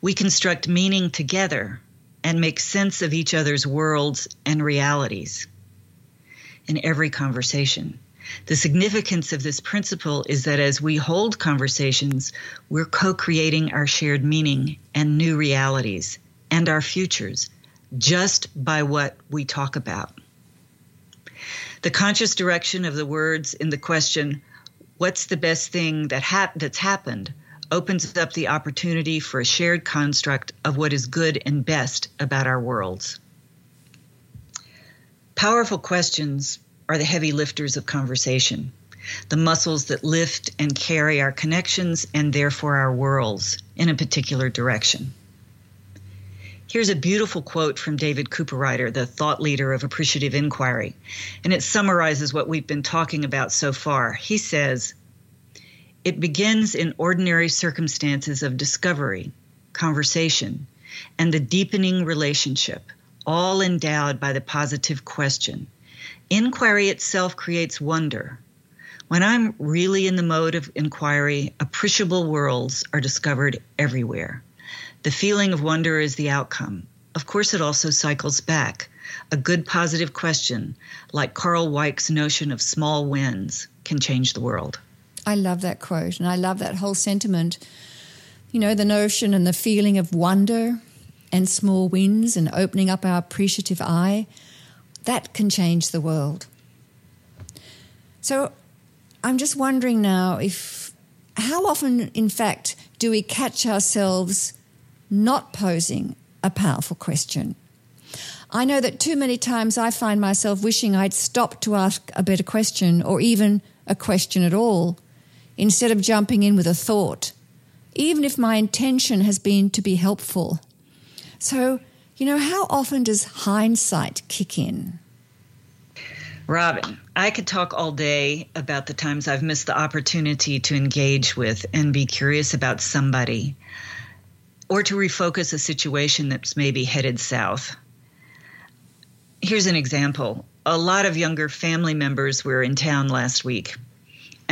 We 0.00 0.14
construct 0.14 0.68
meaning 0.68 1.10
together 1.10 1.80
and 2.24 2.40
make 2.40 2.60
sense 2.60 3.02
of 3.02 3.12
each 3.12 3.34
other's 3.34 3.66
worlds 3.66 4.28
and 4.46 4.62
realities 4.62 5.46
in 6.66 6.84
every 6.84 7.10
conversation. 7.10 7.98
The 8.46 8.56
significance 8.56 9.32
of 9.32 9.42
this 9.42 9.60
principle 9.60 10.24
is 10.28 10.44
that 10.44 10.60
as 10.60 10.80
we 10.80 10.96
hold 10.96 11.38
conversations, 11.38 12.32
we're 12.68 12.84
co 12.84 13.14
creating 13.14 13.72
our 13.72 13.86
shared 13.86 14.24
meaning 14.24 14.78
and 14.94 15.18
new 15.18 15.36
realities 15.36 16.18
and 16.50 16.68
our 16.68 16.80
futures 16.80 17.50
just 17.96 18.48
by 18.54 18.82
what 18.82 19.16
we 19.30 19.44
talk 19.44 19.76
about. 19.76 20.12
The 21.82 21.90
conscious 21.90 22.34
direction 22.34 22.84
of 22.84 22.94
the 22.94 23.06
words 23.06 23.54
in 23.54 23.70
the 23.70 23.78
question, 23.78 24.42
What's 24.98 25.26
the 25.26 25.36
best 25.36 25.72
thing 25.72 26.08
that 26.08 26.52
that's 26.56 26.78
happened? 26.78 27.34
opens 27.72 28.16
up 28.18 28.34
the 28.34 28.48
opportunity 28.48 29.18
for 29.18 29.40
a 29.40 29.44
shared 29.44 29.82
construct 29.82 30.52
of 30.62 30.76
what 30.76 30.92
is 30.92 31.06
good 31.06 31.42
and 31.46 31.64
best 31.64 32.08
about 32.20 32.46
our 32.46 32.60
worlds. 32.60 33.18
Powerful 35.34 35.78
questions 35.78 36.58
are 36.92 36.98
the 36.98 37.04
heavy 37.04 37.32
lifters 37.32 37.78
of 37.78 37.86
conversation, 37.86 38.70
the 39.30 39.36
muscles 39.38 39.86
that 39.86 40.04
lift 40.04 40.50
and 40.58 40.74
carry 40.74 41.22
our 41.22 41.32
connections 41.32 42.06
and 42.12 42.34
therefore 42.34 42.76
our 42.76 42.92
worlds 42.92 43.56
in 43.76 43.88
a 43.88 43.94
particular 43.94 44.50
direction. 44.50 45.14
Here's 46.70 46.90
a 46.90 46.94
beautiful 46.94 47.40
quote 47.40 47.78
from 47.78 47.96
David 47.96 48.28
Cooperrider, 48.28 48.92
the 48.92 49.06
thought 49.06 49.40
leader 49.40 49.72
of 49.72 49.84
appreciative 49.84 50.34
inquiry, 50.34 50.94
and 51.42 51.54
it 51.54 51.62
summarizes 51.62 52.34
what 52.34 52.46
we've 52.46 52.66
been 52.66 52.82
talking 52.82 53.24
about 53.24 53.52
so 53.52 53.72
far. 53.72 54.12
He 54.12 54.36
says, 54.36 54.92
It 56.04 56.20
begins 56.20 56.74
in 56.74 56.92
ordinary 56.98 57.48
circumstances 57.48 58.42
of 58.42 58.58
discovery, 58.58 59.32
conversation, 59.72 60.66
and 61.18 61.32
the 61.32 61.40
deepening 61.40 62.04
relationship, 62.04 62.82
all 63.24 63.62
endowed 63.62 64.20
by 64.20 64.34
the 64.34 64.42
positive 64.42 65.06
question. 65.06 65.68
Inquiry 66.32 66.88
itself 66.88 67.36
creates 67.36 67.78
wonder. 67.78 68.38
When 69.08 69.22
I'm 69.22 69.54
really 69.58 70.06
in 70.06 70.16
the 70.16 70.22
mode 70.22 70.54
of 70.54 70.72
inquiry, 70.74 71.54
appreciable 71.60 72.26
worlds 72.26 72.84
are 72.94 73.02
discovered 73.02 73.62
everywhere. 73.78 74.42
The 75.02 75.10
feeling 75.10 75.52
of 75.52 75.62
wonder 75.62 76.00
is 76.00 76.14
the 76.14 76.30
outcome. 76.30 76.86
Of 77.14 77.26
course, 77.26 77.52
it 77.52 77.60
also 77.60 77.90
cycles 77.90 78.40
back. 78.40 78.88
A 79.30 79.36
good 79.36 79.66
positive 79.66 80.14
question, 80.14 80.74
like 81.12 81.34
Karl 81.34 81.68
Weick's 81.70 82.08
notion 82.08 82.50
of 82.50 82.62
small 82.62 83.04
wins, 83.04 83.68
can 83.84 84.00
change 84.00 84.32
the 84.32 84.40
world. 84.40 84.80
I 85.26 85.34
love 85.34 85.60
that 85.60 85.80
quote, 85.80 86.18
and 86.18 86.26
I 86.26 86.36
love 86.36 86.60
that 86.60 86.76
whole 86.76 86.94
sentiment. 86.94 87.58
You 88.52 88.60
know, 88.60 88.74
the 88.74 88.86
notion 88.86 89.34
and 89.34 89.46
the 89.46 89.52
feeling 89.52 89.98
of 89.98 90.14
wonder 90.14 90.80
and 91.30 91.46
small 91.46 91.90
wins 91.90 92.38
and 92.38 92.48
opening 92.54 92.88
up 92.88 93.04
our 93.04 93.18
appreciative 93.18 93.82
eye, 93.82 94.26
that 95.04 95.32
can 95.32 95.50
change 95.50 95.90
the 95.90 96.00
world. 96.00 96.46
So 98.20 98.52
I'm 99.24 99.38
just 99.38 99.56
wondering 99.56 100.00
now 100.00 100.38
if 100.38 100.92
how 101.36 101.66
often, 101.66 102.10
in 102.14 102.28
fact, 102.28 102.76
do 102.98 103.10
we 103.10 103.22
catch 103.22 103.66
ourselves 103.66 104.52
not 105.10 105.52
posing 105.52 106.14
a 106.42 106.50
powerful 106.50 106.96
question? 106.96 107.54
I 108.50 108.64
know 108.64 108.80
that 108.80 109.00
too 109.00 109.16
many 109.16 109.38
times 109.38 109.78
I 109.78 109.90
find 109.90 110.20
myself 110.20 110.62
wishing 110.62 110.94
I'd 110.94 111.14
stopped 111.14 111.62
to 111.64 111.74
ask 111.74 112.10
a 112.14 112.22
better 112.22 112.42
question 112.42 113.02
or 113.02 113.20
even 113.20 113.62
a 113.86 113.94
question 113.94 114.42
at 114.42 114.52
all, 114.52 114.98
instead 115.56 115.90
of 115.90 116.00
jumping 116.00 116.42
in 116.42 116.54
with 116.54 116.66
a 116.66 116.74
thought, 116.74 117.32
even 117.94 118.24
if 118.24 118.36
my 118.36 118.56
intention 118.56 119.22
has 119.22 119.38
been 119.38 119.70
to 119.70 119.82
be 119.82 119.94
helpful. 119.94 120.60
So, 121.38 121.80
you 122.16 122.26
know, 122.26 122.38
how 122.38 122.66
often 122.68 123.02
does 123.02 123.24
hindsight 123.24 124.22
kick 124.28 124.58
in? 124.58 124.98
Robin, 126.46 126.98
I 127.14 127.30
could 127.30 127.46
talk 127.46 127.72
all 127.72 127.92
day 127.92 128.48
about 128.54 128.86
the 128.86 128.94
times 128.94 129.28
I've 129.28 129.42
missed 129.42 129.66
the 129.66 129.78
opportunity 129.78 130.60
to 130.60 130.74
engage 130.74 131.36
with 131.36 131.64
and 131.72 131.92
be 131.92 132.06
curious 132.06 132.52
about 132.52 132.80
somebody 132.80 133.56
or 134.68 134.82
to 134.82 134.96
refocus 134.96 135.52
a 135.52 135.58
situation 135.58 136.28
that's 136.28 136.56
maybe 136.56 136.84
headed 136.84 137.20
south. 137.20 137.76
Here's 139.40 139.66
an 139.66 139.76
example. 139.76 140.44
A 140.64 140.78
lot 140.78 141.06
of 141.06 141.16
younger 141.16 141.48
family 141.48 141.94
members 141.94 142.44
were 142.44 142.62
in 142.62 142.74
town 142.74 143.08
last 143.08 143.44
week. 143.44 143.76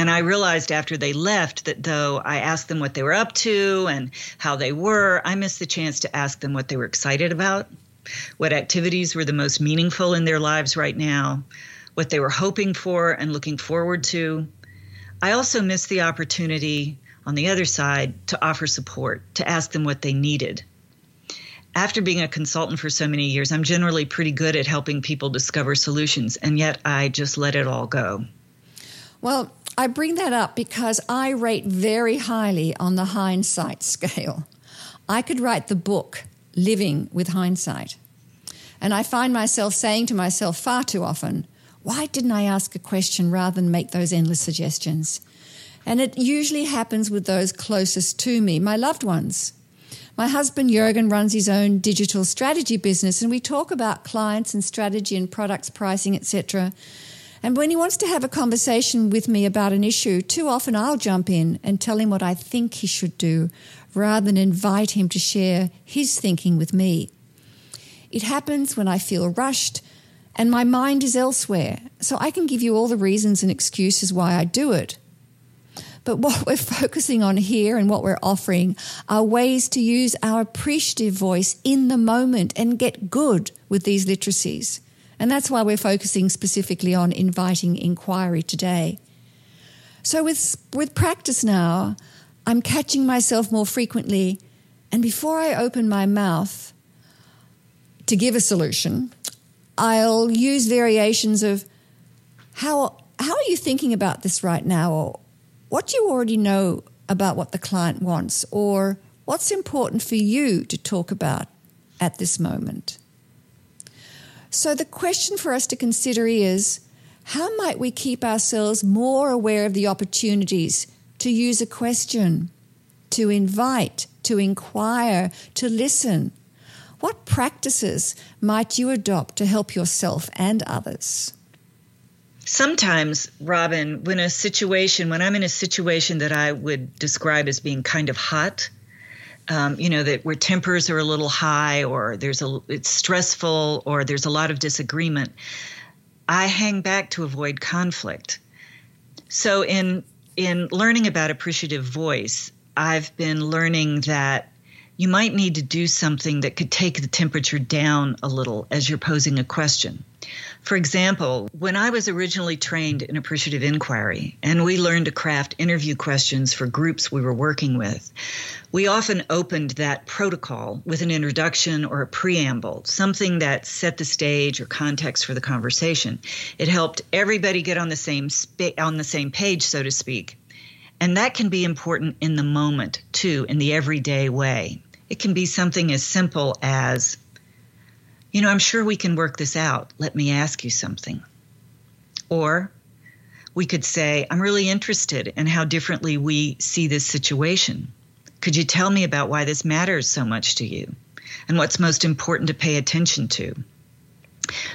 And 0.00 0.08
I 0.10 0.20
realized 0.20 0.72
after 0.72 0.96
they 0.96 1.12
left 1.12 1.66
that 1.66 1.82
though 1.82 2.22
I 2.24 2.38
asked 2.38 2.68
them 2.68 2.80
what 2.80 2.94
they 2.94 3.02
were 3.02 3.12
up 3.12 3.34
to 3.44 3.86
and 3.86 4.10
how 4.38 4.56
they 4.56 4.72
were, 4.72 5.20
I 5.26 5.34
missed 5.34 5.58
the 5.58 5.66
chance 5.66 6.00
to 6.00 6.16
ask 6.16 6.40
them 6.40 6.54
what 6.54 6.68
they 6.68 6.78
were 6.78 6.86
excited 6.86 7.32
about, 7.32 7.68
what 8.38 8.54
activities 8.54 9.14
were 9.14 9.26
the 9.26 9.34
most 9.34 9.60
meaningful 9.60 10.14
in 10.14 10.24
their 10.24 10.40
lives 10.40 10.74
right 10.74 10.96
now, 10.96 11.42
what 11.92 12.08
they 12.08 12.18
were 12.18 12.30
hoping 12.30 12.72
for 12.72 13.12
and 13.12 13.30
looking 13.30 13.58
forward 13.58 14.04
to. 14.04 14.48
I 15.20 15.32
also 15.32 15.60
missed 15.60 15.90
the 15.90 16.00
opportunity 16.00 16.98
on 17.26 17.34
the 17.34 17.50
other 17.50 17.66
side 17.66 18.26
to 18.28 18.42
offer 18.42 18.66
support, 18.66 19.22
to 19.34 19.46
ask 19.46 19.72
them 19.72 19.84
what 19.84 20.00
they 20.00 20.14
needed. 20.14 20.64
After 21.74 22.00
being 22.00 22.22
a 22.22 22.26
consultant 22.26 22.80
for 22.80 22.88
so 22.88 23.06
many 23.06 23.26
years, 23.26 23.52
I'm 23.52 23.64
generally 23.64 24.06
pretty 24.06 24.32
good 24.32 24.56
at 24.56 24.66
helping 24.66 25.02
people 25.02 25.28
discover 25.28 25.74
solutions, 25.74 26.38
and 26.38 26.58
yet 26.58 26.78
I 26.86 27.10
just 27.10 27.36
let 27.36 27.54
it 27.54 27.66
all 27.66 27.86
go. 27.86 28.24
Well, 29.20 29.52
I 29.81 29.87
bring 29.87 30.16
that 30.16 30.35
up 30.35 30.57
because 30.57 31.01
I 31.09 31.31
rate 31.31 31.64
very 31.64 32.19
highly 32.19 32.77
on 32.77 32.97
the 32.97 33.16
hindsight 33.16 33.83
scale. 33.83 34.47
I 35.09 35.23
could 35.23 35.40
write 35.40 35.69
the 35.69 35.75
book 35.75 36.25
Living 36.55 37.09
with 37.14 37.29
Hindsight. 37.29 37.97
And 38.79 38.93
I 38.93 39.03
find 39.03 39.33
myself 39.33 39.73
saying 39.73 40.05
to 40.09 40.14
myself 40.14 40.59
far 40.59 40.85
too 40.85 41.03
often, 41.03 41.47
why 41.83 42.05
didn't 42.05 42.33
I 42.33 42.43
ask 42.43 42.75
a 42.75 42.79
question 42.79 43.31
rather 43.31 43.55
than 43.55 43.71
make 43.71 43.93
those 43.93 44.12
endless 44.12 44.43
suggestions? 44.43 45.23
And 45.87 45.99
it 45.99 46.19
usually 46.19 46.64
happens 46.64 47.11
with 47.11 47.25
those 47.25 47.51
closest 47.51 48.19
to 48.19 48.43
me, 48.43 48.59
my 48.59 48.77
loved 48.77 49.03
ones. 49.03 49.55
My 50.14 50.29
husband 50.29 50.69
Jurgen 50.69 51.09
runs 51.09 51.33
his 51.33 51.49
own 51.49 51.79
digital 51.79 52.27
strategy 52.27 52.77
business, 52.77 53.23
and 53.23 53.31
we 53.31 53.40
talk 53.40 53.71
about 53.71 54.05
clients 54.05 54.53
and 54.53 54.62
strategy 54.62 55.16
and 55.16 55.31
products 55.31 55.71
pricing, 55.71 56.14
etc. 56.14 56.75
And 57.42 57.57
when 57.57 57.70
he 57.70 57.76
wants 57.76 57.96
to 57.98 58.07
have 58.07 58.22
a 58.22 58.29
conversation 58.29 59.09
with 59.09 59.26
me 59.26 59.46
about 59.46 59.72
an 59.72 59.83
issue, 59.83 60.20
too 60.20 60.48
often 60.48 60.76
I'll 60.76 60.98
jump 60.98 61.31
in 61.31 61.59
and 61.62 61.81
tell 61.81 61.98
him 61.98 62.11
what 62.11 62.22
I 62.22 62.35
think 62.35 62.74
he 62.74 62.87
should 62.87 63.16
do 63.16 63.48
rather 63.94 64.26
than 64.26 64.37
invite 64.37 64.92
him 64.92 65.09
to 65.09 65.18
share 65.18 65.70
his 65.85 66.20
thinking 66.20 66.59
with 66.59 66.74
me. 66.74 67.11
It 68.11 68.22
happens 68.22 68.76
when 68.76 68.88
I 68.88 68.98
feel 68.98 69.31
rushed 69.31 69.81
and 70.37 70.50
my 70.50 70.64
mind 70.64 71.03
is 71.03 71.16
elsewhere, 71.16 71.81
so 72.00 72.16
I 72.20 72.31
can 72.31 72.46
give 72.46 72.62
you 72.62 72.76
all 72.76 72.88
the 72.88 72.96
reasons 72.96 73.42
and 73.42 73.50
excuses 73.50 74.12
why 74.12 74.35
I 74.35 74.44
do 74.44 74.72
it. 74.72 74.96
But 76.05 76.16
what 76.16 76.44
we're 76.46 76.57
focusing 76.57 77.22
on 77.22 77.37
here 77.37 77.76
and 77.76 77.88
what 77.88 78.03
we're 78.03 78.18
offering 78.22 78.76
are 79.09 79.22
ways 79.22 79.68
to 79.70 79.81
use 79.81 80.14
our 80.22 80.42
appreciative 80.42 81.14
voice 81.14 81.61
in 81.64 81.88
the 81.88 81.98
moment 81.98 82.53
and 82.57 82.79
get 82.79 83.11
good 83.11 83.50
with 83.68 83.85
these 83.85 84.07
literacies. 84.07 84.81
And 85.20 85.30
that's 85.30 85.50
why 85.50 85.61
we're 85.61 85.76
focusing 85.76 86.30
specifically 86.30 86.94
on 86.94 87.12
inviting 87.12 87.76
inquiry 87.76 88.42
today. 88.42 88.98
So, 90.02 90.24
with, 90.24 90.56
with 90.72 90.94
practice 90.94 91.44
now, 91.44 91.94
I'm 92.46 92.62
catching 92.62 93.04
myself 93.04 93.52
more 93.52 93.66
frequently. 93.66 94.40
And 94.90 95.02
before 95.02 95.38
I 95.38 95.54
open 95.54 95.90
my 95.90 96.06
mouth 96.06 96.72
to 98.06 98.16
give 98.16 98.35
a 98.35 98.40
solution, 98.40 99.12
I'll 99.76 100.30
use 100.30 100.66
variations 100.66 101.42
of 101.42 101.66
how, 102.54 102.96
how 103.18 103.33
are 103.33 103.48
you 103.48 103.56
thinking 103.59 103.92
about 103.92 104.22
this 104.22 104.42
right 104.42 104.64
now? 104.64 104.90
Or 104.90 105.20
what 105.68 105.88
do 105.88 105.98
you 105.98 106.09
already 106.09 106.38
know 106.38 106.83
about 107.11 107.37
what 107.37 107.52
the 107.52 107.59
client 107.59 108.00
wants? 108.00 108.46
Or 108.50 108.98
what's 109.26 109.50
important 109.50 110.02
for 110.02 110.14
you 110.14 110.64
to 110.64 110.78
talk 110.78 111.11
about 111.11 111.46
at 112.00 112.16
this 112.16 112.40
moment? 112.40 112.96
So, 114.50 114.74
the 114.74 114.84
question 114.84 115.36
for 115.36 115.52
us 115.52 115.66
to 115.68 115.76
consider 115.76 116.26
is 116.26 116.80
how 117.22 117.54
might 117.56 117.78
we 117.78 117.92
keep 117.92 118.24
ourselves 118.24 118.82
more 118.82 119.30
aware 119.30 119.64
of 119.64 119.74
the 119.74 119.86
opportunities 119.86 120.88
to 121.18 121.30
use 121.30 121.60
a 121.60 121.66
question, 121.66 122.50
to 123.10 123.30
invite, 123.30 124.08
to 124.24 124.38
inquire, 124.38 125.30
to 125.54 125.68
listen? 125.68 126.32
What 126.98 127.24
practices 127.24 128.16
might 128.40 128.76
you 128.76 128.90
adopt 128.90 129.36
to 129.36 129.46
help 129.46 129.74
yourself 129.76 130.28
and 130.34 130.62
others? 130.64 131.32
Sometimes, 132.44 133.30
Robin, 133.40 134.02
when 134.02 134.18
a 134.18 134.28
situation, 134.28 135.08
when 135.08 135.22
I'm 135.22 135.36
in 135.36 135.44
a 135.44 135.48
situation 135.48 136.18
that 136.18 136.32
I 136.32 136.50
would 136.50 136.98
describe 136.98 137.46
as 137.46 137.60
being 137.60 137.84
kind 137.84 138.08
of 138.08 138.16
hot, 138.16 138.68
um, 139.50 139.78
you 139.78 139.90
know 139.90 140.02
that 140.02 140.24
where 140.24 140.36
tempers 140.36 140.88
are 140.88 140.98
a 140.98 141.04
little 141.04 141.28
high 141.28 141.84
or 141.84 142.16
there's 142.16 142.40
a 142.40 142.60
it's 142.68 142.88
stressful 142.88 143.82
or 143.84 144.04
there's 144.04 144.24
a 144.24 144.30
lot 144.30 144.50
of 144.50 144.58
disagreement 144.58 145.32
i 146.28 146.46
hang 146.46 146.80
back 146.80 147.10
to 147.10 147.24
avoid 147.24 147.60
conflict. 147.60 148.38
So 149.28 149.64
in 149.64 150.04
in 150.36 150.68
learning 150.70 151.06
about 151.06 151.30
appreciative 151.30 151.84
voice 151.84 152.52
i've 152.76 153.14
been 153.16 153.44
learning 153.44 154.02
that 154.02 154.52
you 154.96 155.08
might 155.08 155.34
need 155.34 155.56
to 155.56 155.62
do 155.62 155.86
something 155.86 156.40
that 156.40 156.56
could 156.56 156.70
take 156.70 157.00
the 157.00 157.08
temperature 157.08 157.58
down 157.58 158.16
a 158.22 158.28
little 158.28 158.66
as 158.70 158.88
you're 158.88 158.98
posing 158.98 159.38
a 159.38 159.44
question 159.44 160.04
for 160.62 160.76
example, 160.76 161.48
when 161.59 161.76
I 161.76 161.90
was 161.90 162.09
originally 162.09 162.56
trained 162.56 163.02
in 163.02 163.16
appreciative 163.16 163.62
inquiry 163.62 164.37
and 164.42 164.64
we 164.64 164.78
learned 164.78 165.06
to 165.06 165.12
craft 165.12 165.54
interview 165.59 165.96
questions 165.96 166.52
for 166.52 166.66
groups 166.66 167.11
we 167.11 167.22
were 167.22 167.33
working 167.33 167.78
with, 167.78 168.12
we 168.70 168.87
often 168.87 169.24
opened 169.30 169.70
that 169.72 170.06
protocol 170.06 170.83
with 170.85 171.02
an 171.02 171.11
introduction 171.11 171.85
or 171.85 172.02
a 172.02 172.06
preamble, 172.06 172.83
something 172.85 173.40
that 173.40 173.66
set 173.66 173.96
the 173.96 174.04
stage 174.04 174.61
or 174.61 174.66
context 174.66 175.26
for 175.26 175.35
the 175.35 175.40
conversation. 175.40 176.18
It 176.59 176.68
helped 176.68 177.02
everybody 177.12 177.62
get 177.62 177.78
on 177.78 177.88
the 177.88 177.96
same 177.96 178.30
spa- 178.30 178.78
on 178.78 178.96
the 178.96 179.04
same 179.04 179.30
page, 179.30 179.62
so 179.62 179.83
to 179.83 179.90
speak. 179.90 180.37
And 181.00 181.16
that 181.16 181.35
can 181.35 181.48
be 181.48 181.64
important 181.64 182.18
in 182.20 182.37
the 182.37 182.44
moment, 182.44 183.02
too, 183.11 183.46
in 183.48 183.59
the 183.59 183.72
everyday 183.72 184.28
way. 184.28 184.83
It 185.09 185.18
can 185.18 185.33
be 185.33 185.46
something 185.46 185.90
as 185.90 186.04
simple 186.04 186.56
as 186.62 187.16
you 188.33 188.43
know, 188.43 188.49
I'm 188.49 188.59
sure 188.59 188.85
we 188.85 188.97
can 188.97 189.16
work 189.16 189.37
this 189.37 189.57
out. 189.57 189.93
Let 189.99 190.14
me 190.14 190.31
ask 190.31 190.64
you 190.64 190.71
something. 190.71 191.23
Or 192.29 192.71
we 193.55 193.66
could 193.66 193.85
say, 193.85 194.27
I'm 194.31 194.40
really 194.40 194.69
interested 194.69 195.33
in 195.37 195.47
how 195.47 195.64
differently 195.64 196.16
we 196.16 196.57
see 196.61 196.87
this 196.87 197.07
situation. 197.07 197.93
Could 198.40 198.57
you 198.57 198.64
tell 198.64 198.88
me 198.88 199.05
about 199.05 199.29
why 199.29 199.45
this 199.45 199.64
matters 199.64 200.09
so 200.09 200.25
much 200.25 200.57
to 200.57 200.66
you 200.66 200.95
and 201.49 201.59
what's 201.59 201.81
most 201.81 202.05
important 202.05 202.49
to 202.49 202.55
pay 202.55 202.77
attention 202.77 203.29
to? 203.29 203.55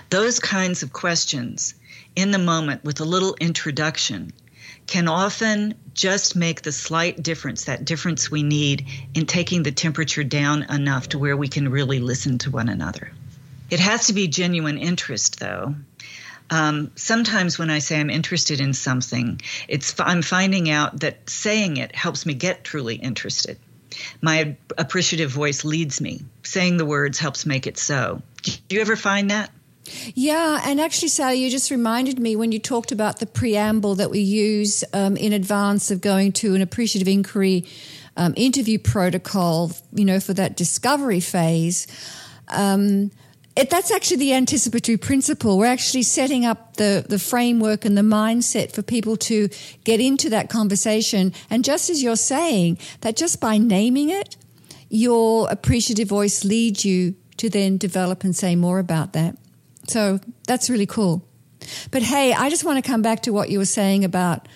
Those 0.10 0.40
kinds 0.40 0.84
of 0.84 0.94
questions 0.94 1.74
in 2.16 2.32
the 2.32 2.38
moment 2.38 2.84
with 2.84 3.00
a 3.00 3.06
little 3.06 3.36
introduction 3.40 4.32
can 4.88 5.08
often 5.08 5.74
just 5.94 6.36
make 6.36 6.62
the 6.62 6.72
slight 6.72 7.22
difference, 7.24 7.66
that 7.66 7.86
difference 7.86 8.30
we 8.30 8.44
need 8.44 8.86
in 9.14 9.26
taking 9.26 9.64
the 9.64 9.72
temperature 9.72 10.24
down 10.24 10.64
enough 10.64 11.10
to 11.10 11.20
where 11.20 11.36
we 11.36 11.48
can 11.48 11.70
really 11.70 12.00
listen 12.00 12.38
to 12.38 12.52
one 12.52 12.70
another. 12.70 13.12
It 13.70 13.80
has 13.80 14.08
to 14.08 14.14
be 14.14 14.28
genuine 14.28 14.78
interest, 14.78 15.40
though. 15.40 15.76
Um, 16.50 16.92
sometimes 16.96 17.58
when 17.58 17.70
I 17.70 17.80
say 17.80 18.00
I'm 18.00 18.10
interested 18.10 18.62
in 18.62 18.74
something, 18.74 19.42
it's 19.68 19.96
I'm 20.00 20.22
finding 20.22 20.70
out 20.70 21.00
that 21.00 21.30
saying 21.30 21.78
it 21.78 21.96
helps 21.96 22.26
me 22.26 22.36
get 22.36 22.64
truly 22.64 22.96
interested. 22.96 23.58
My 24.22 24.56
appreciative 24.78 25.32
voice 25.32 25.64
leads 25.64 26.02
me. 26.02 26.22
Saying 26.44 26.78
the 26.78 26.86
words 26.86 27.18
helps 27.18 27.46
make 27.46 27.66
it 27.66 27.78
so. 27.78 28.22
Do 28.44 28.76
you 28.76 28.82
ever 28.82 28.96
find 28.96 29.32
that? 29.32 29.50
Yeah, 30.14 30.62
and 30.64 30.82
actually, 30.82 31.10
Sally, 31.10 31.38
you 31.38 31.50
just 31.50 31.70
reminded 31.70 32.20
me 32.20 32.36
when 32.36 32.52
you 32.52 32.60
talked 32.60 32.92
about 32.92 33.20
the 33.20 33.26
preamble 33.26 33.96
that 33.96 34.10
we 34.10 34.20
use 34.20 34.84
um, 34.94 35.16
in 35.16 35.32
advance 35.32 35.92
of 35.92 36.02
going 36.02 36.32
to 36.34 36.56
an 36.56 36.62
appreciative 36.62 37.08
inquiry 37.08 37.66
um, 38.18 38.34
interview 38.36 38.80
protocol, 38.80 39.72
you 39.94 40.06
know, 40.06 40.20
for 40.20 40.34
that 40.34 40.58
discovery 40.58 41.20
phase. 41.20 41.88
Um, 42.48 43.12
it, 43.56 43.70
that's 43.70 43.90
actually 43.90 44.18
the 44.18 44.34
anticipatory 44.34 44.98
principle. 44.98 45.58
We're 45.58 45.66
actually 45.68 46.04
setting 46.04 46.46
up 46.46 46.76
the, 46.76 47.06
the 47.08 47.18
framework 47.18 47.86
and 47.86 47.98
the 47.98 48.02
mindset 48.02 48.74
for 48.74 48.82
people 48.82 49.16
to 49.18 49.50
get 49.86 50.02
into 50.02 50.30
that 50.32 50.50
conversation. 50.50 51.34
And 51.50 51.64
just 51.64 51.90
as 51.90 52.04
you're 52.04 52.18
saying, 52.18 52.80
that 53.02 53.16
just 53.16 53.40
by 53.40 53.58
naming 53.58 54.10
it, 54.10 54.36
your 54.90 55.50
appreciative 55.50 56.10
voice 56.10 56.44
leads 56.44 56.84
you 56.84 57.16
to 57.38 57.50
then 57.50 57.78
develop 57.78 58.24
and 58.24 58.36
say 58.36 58.56
more 58.56 58.80
about 58.80 59.14
that. 59.14 59.38
So 59.88 60.20
that's 60.48 60.70
really 60.70 60.86
cool. 60.86 61.26
But 61.92 62.04
hey, 62.04 62.34
I 62.34 62.50
just 62.50 62.66
want 62.66 62.84
to 62.84 62.88
come 62.90 63.02
back 63.02 63.22
to 63.24 63.32
what 63.32 63.50
you 63.50 63.60
were 63.60 63.66
saying 63.66 64.04
about, 64.04 64.48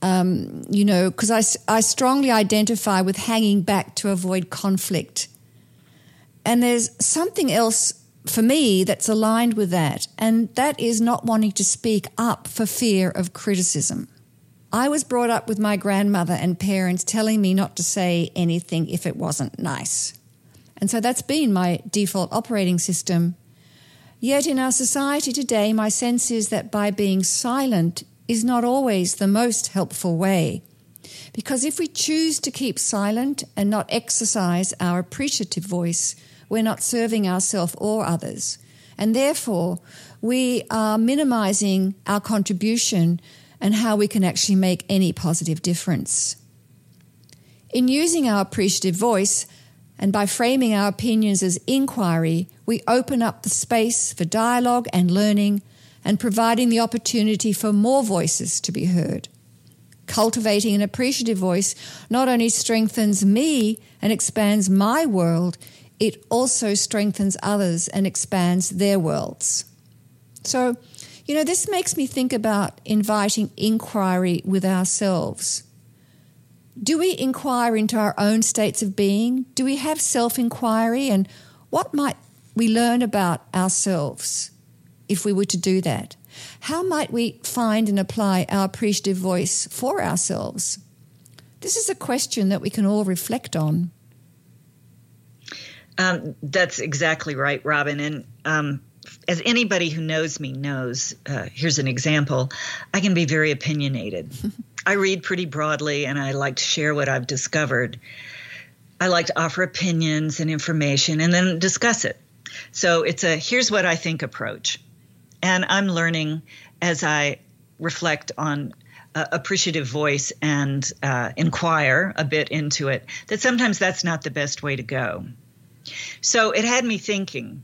um, 0.00 0.62
you 0.68 0.84
know, 0.84 1.10
because 1.10 1.30
I, 1.30 1.42
I 1.76 1.80
strongly 1.80 2.30
identify 2.30 3.00
with 3.00 3.16
hanging 3.16 3.62
back 3.62 3.96
to 3.96 4.10
avoid 4.10 4.50
conflict. 4.50 5.28
And 6.44 6.62
there's 6.62 6.90
something 7.04 7.50
else 7.50 8.03
for 8.26 8.42
me 8.42 8.84
that's 8.84 9.08
aligned 9.08 9.54
with 9.54 9.70
that, 9.70 10.06
and 10.18 10.54
that 10.54 10.78
is 10.80 11.00
not 11.00 11.24
wanting 11.24 11.52
to 11.52 11.64
speak 11.64 12.06
up 12.16 12.48
for 12.48 12.66
fear 12.66 13.10
of 13.10 13.32
criticism. 13.32 14.08
I 14.72 14.88
was 14.88 15.04
brought 15.04 15.30
up 15.30 15.46
with 15.48 15.58
my 15.58 15.76
grandmother 15.76 16.32
and 16.32 16.58
parents 16.58 17.04
telling 17.04 17.40
me 17.40 17.54
not 17.54 17.76
to 17.76 17.82
say 17.82 18.30
anything 18.34 18.88
if 18.88 19.06
it 19.06 19.16
wasn't 19.16 19.58
nice. 19.58 20.14
And 20.76 20.90
so 20.90 21.00
that's 21.00 21.22
been 21.22 21.52
my 21.52 21.80
default 21.88 22.32
operating 22.32 22.78
system. 22.78 23.36
Yet 24.18 24.46
in 24.46 24.58
our 24.58 24.72
society 24.72 25.32
today, 25.32 25.72
my 25.72 25.88
sense 25.88 26.30
is 26.30 26.48
that 26.48 26.72
by 26.72 26.90
being 26.90 27.22
silent 27.22 28.02
is 28.26 28.42
not 28.42 28.64
always 28.64 29.16
the 29.16 29.28
most 29.28 29.68
helpful 29.68 30.16
way. 30.16 30.62
Because 31.32 31.64
if 31.64 31.78
we 31.78 31.86
choose 31.86 32.40
to 32.40 32.50
keep 32.50 32.78
silent 32.78 33.44
and 33.56 33.70
not 33.70 33.86
exercise 33.90 34.72
our 34.80 34.98
appreciative 34.98 35.64
voice, 35.64 36.16
we're 36.48 36.62
not 36.62 36.82
serving 36.82 37.28
ourselves 37.28 37.74
or 37.78 38.04
others. 38.04 38.58
And 38.96 39.14
therefore, 39.14 39.80
we 40.20 40.62
are 40.70 40.98
minimizing 40.98 41.94
our 42.06 42.20
contribution 42.20 43.20
and 43.60 43.74
how 43.74 43.96
we 43.96 44.08
can 44.08 44.24
actually 44.24 44.56
make 44.56 44.84
any 44.88 45.12
positive 45.12 45.62
difference. 45.62 46.36
In 47.72 47.88
using 47.88 48.28
our 48.28 48.40
appreciative 48.40 48.94
voice 48.94 49.46
and 49.98 50.12
by 50.12 50.26
framing 50.26 50.74
our 50.74 50.88
opinions 50.88 51.42
as 51.42 51.56
inquiry, 51.66 52.48
we 52.66 52.82
open 52.86 53.22
up 53.22 53.42
the 53.42 53.50
space 53.50 54.12
for 54.12 54.24
dialogue 54.24 54.86
and 54.92 55.10
learning 55.10 55.62
and 56.04 56.20
providing 56.20 56.68
the 56.68 56.80
opportunity 56.80 57.52
for 57.52 57.72
more 57.72 58.04
voices 58.04 58.60
to 58.60 58.70
be 58.70 58.86
heard. 58.86 59.28
Cultivating 60.06 60.74
an 60.74 60.82
appreciative 60.82 61.38
voice 61.38 61.74
not 62.10 62.28
only 62.28 62.48
strengthens 62.48 63.24
me 63.24 63.78
and 64.02 64.12
expands 64.12 64.68
my 64.68 65.06
world, 65.06 65.56
it 66.00 66.24
also 66.28 66.74
strengthens 66.74 67.36
others 67.42 67.88
and 67.88 68.06
expands 68.06 68.70
their 68.70 68.98
worlds. 68.98 69.64
So, 70.42 70.76
you 71.26 71.34
know, 71.34 71.44
this 71.44 71.68
makes 71.68 71.96
me 71.96 72.06
think 72.06 72.32
about 72.32 72.80
inviting 72.84 73.50
inquiry 73.56 74.42
with 74.44 74.64
ourselves. 74.64 75.64
Do 76.80 76.98
we 76.98 77.16
inquire 77.16 77.76
into 77.76 77.96
our 77.96 78.14
own 78.18 78.42
states 78.42 78.82
of 78.82 78.96
being? 78.96 79.46
Do 79.54 79.64
we 79.64 79.76
have 79.76 80.00
self 80.00 80.38
inquiry? 80.38 81.08
And 81.08 81.28
what 81.70 81.94
might 81.94 82.16
we 82.54 82.68
learn 82.68 83.00
about 83.00 83.42
ourselves 83.54 84.50
if 85.08 85.24
we 85.24 85.32
were 85.32 85.44
to 85.46 85.56
do 85.56 85.80
that? 85.82 86.16
How 86.60 86.82
might 86.82 87.12
we 87.12 87.40
find 87.44 87.88
and 87.88 87.98
apply 87.98 88.46
our 88.48 88.64
appreciative 88.64 89.16
voice 89.16 89.68
for 89.70 90.02
ourselves? 90.02 90.78
This 91.60 91.76
is 91.76 91.88
a 91.88 91.94
question 91.94 92.48
that 92.48 92.60
we 92.60 92.70
can 92.70 92.84
all 92.84 93.04
reflect 93.04 93.54
on. 93.54 93.90
Um, 95.98 96.34
that's 96.42 96.80
exactly 96.80 97.36
right, 97.36 97.64
Robin. 97.64 98.00
And 98.00 98.24
um, 98.44 98.82
as 99.28 99.42
anybody 99.44 99.88
who 99.88 100.02
knows 100.02 100.40
me 100.40 100.52
knows, 100.52 101.14
uh, 101.26 101.46
here's 101.52 101.78
an 101.78 101.88
example 101.88 102.50
I 102.92 103.00
can 103.00 103.14
be 103.14 103.24
very 103.24 103.50
opinionated. 103.50 104.32
I 104.86 104.92
read 104.94 105.22
pretty 105.22 105.46
broadly 105.46 106.06
and 106.06 106.18
I 106.18 106.32
like 106.32 106.56
to 106.56 106.64
share 106.64 106.94
what 106.94 107.08
I've 107.08 107.26
discovered. 107.26 107.98
I 109.00 109.08
like 109.08 109.26
to 109.26 109.40
offer 109.40 109.62
opinions 109.62 110.40
and 110.40 110.50
information 110.50 111.20
and 111.20 111.32
then 111.32 111.58
discuss 111.58 112.04
it. 112.04 112.20
So 112.72 113.02
it's 113.02 113.24
a 113.24 113.36
here's 113.36 113.70
what 113.70 113.86
I 113.86 113.96
think 113.96 114.22
approach. 114.22 114.80
And 115.42 115.64
I'm 115.68 115.86
learning 115.86 116.42
as 116.80 117.02
I 117.02 117.38
reflect 117.78 118.32
on 118.38 118.74
uh, 119.14 119.26
appreciative 119.32 119.86
voice 119.86 120.32
and 120.42 120.90
uh, 121.02 121.32
inquire 121.36 122.12
a 122.16 122.24
bit 122.24 122.48
into 122.48 122.88
it 122.88 123.06
that 123.28 123.40
sometimes 123.40 123.78
that's 123.78 124.04
not 124.04 124.22
the 124.22 124.30
best 124.30 124.62
way 124.62 124.76
to 124.76 124.82
go. 124.82 125.24
So 126.20 126.50
it 126.50 126.64
had 126.64 126.84
me 126.84 126.98
thinking 126.98 127.62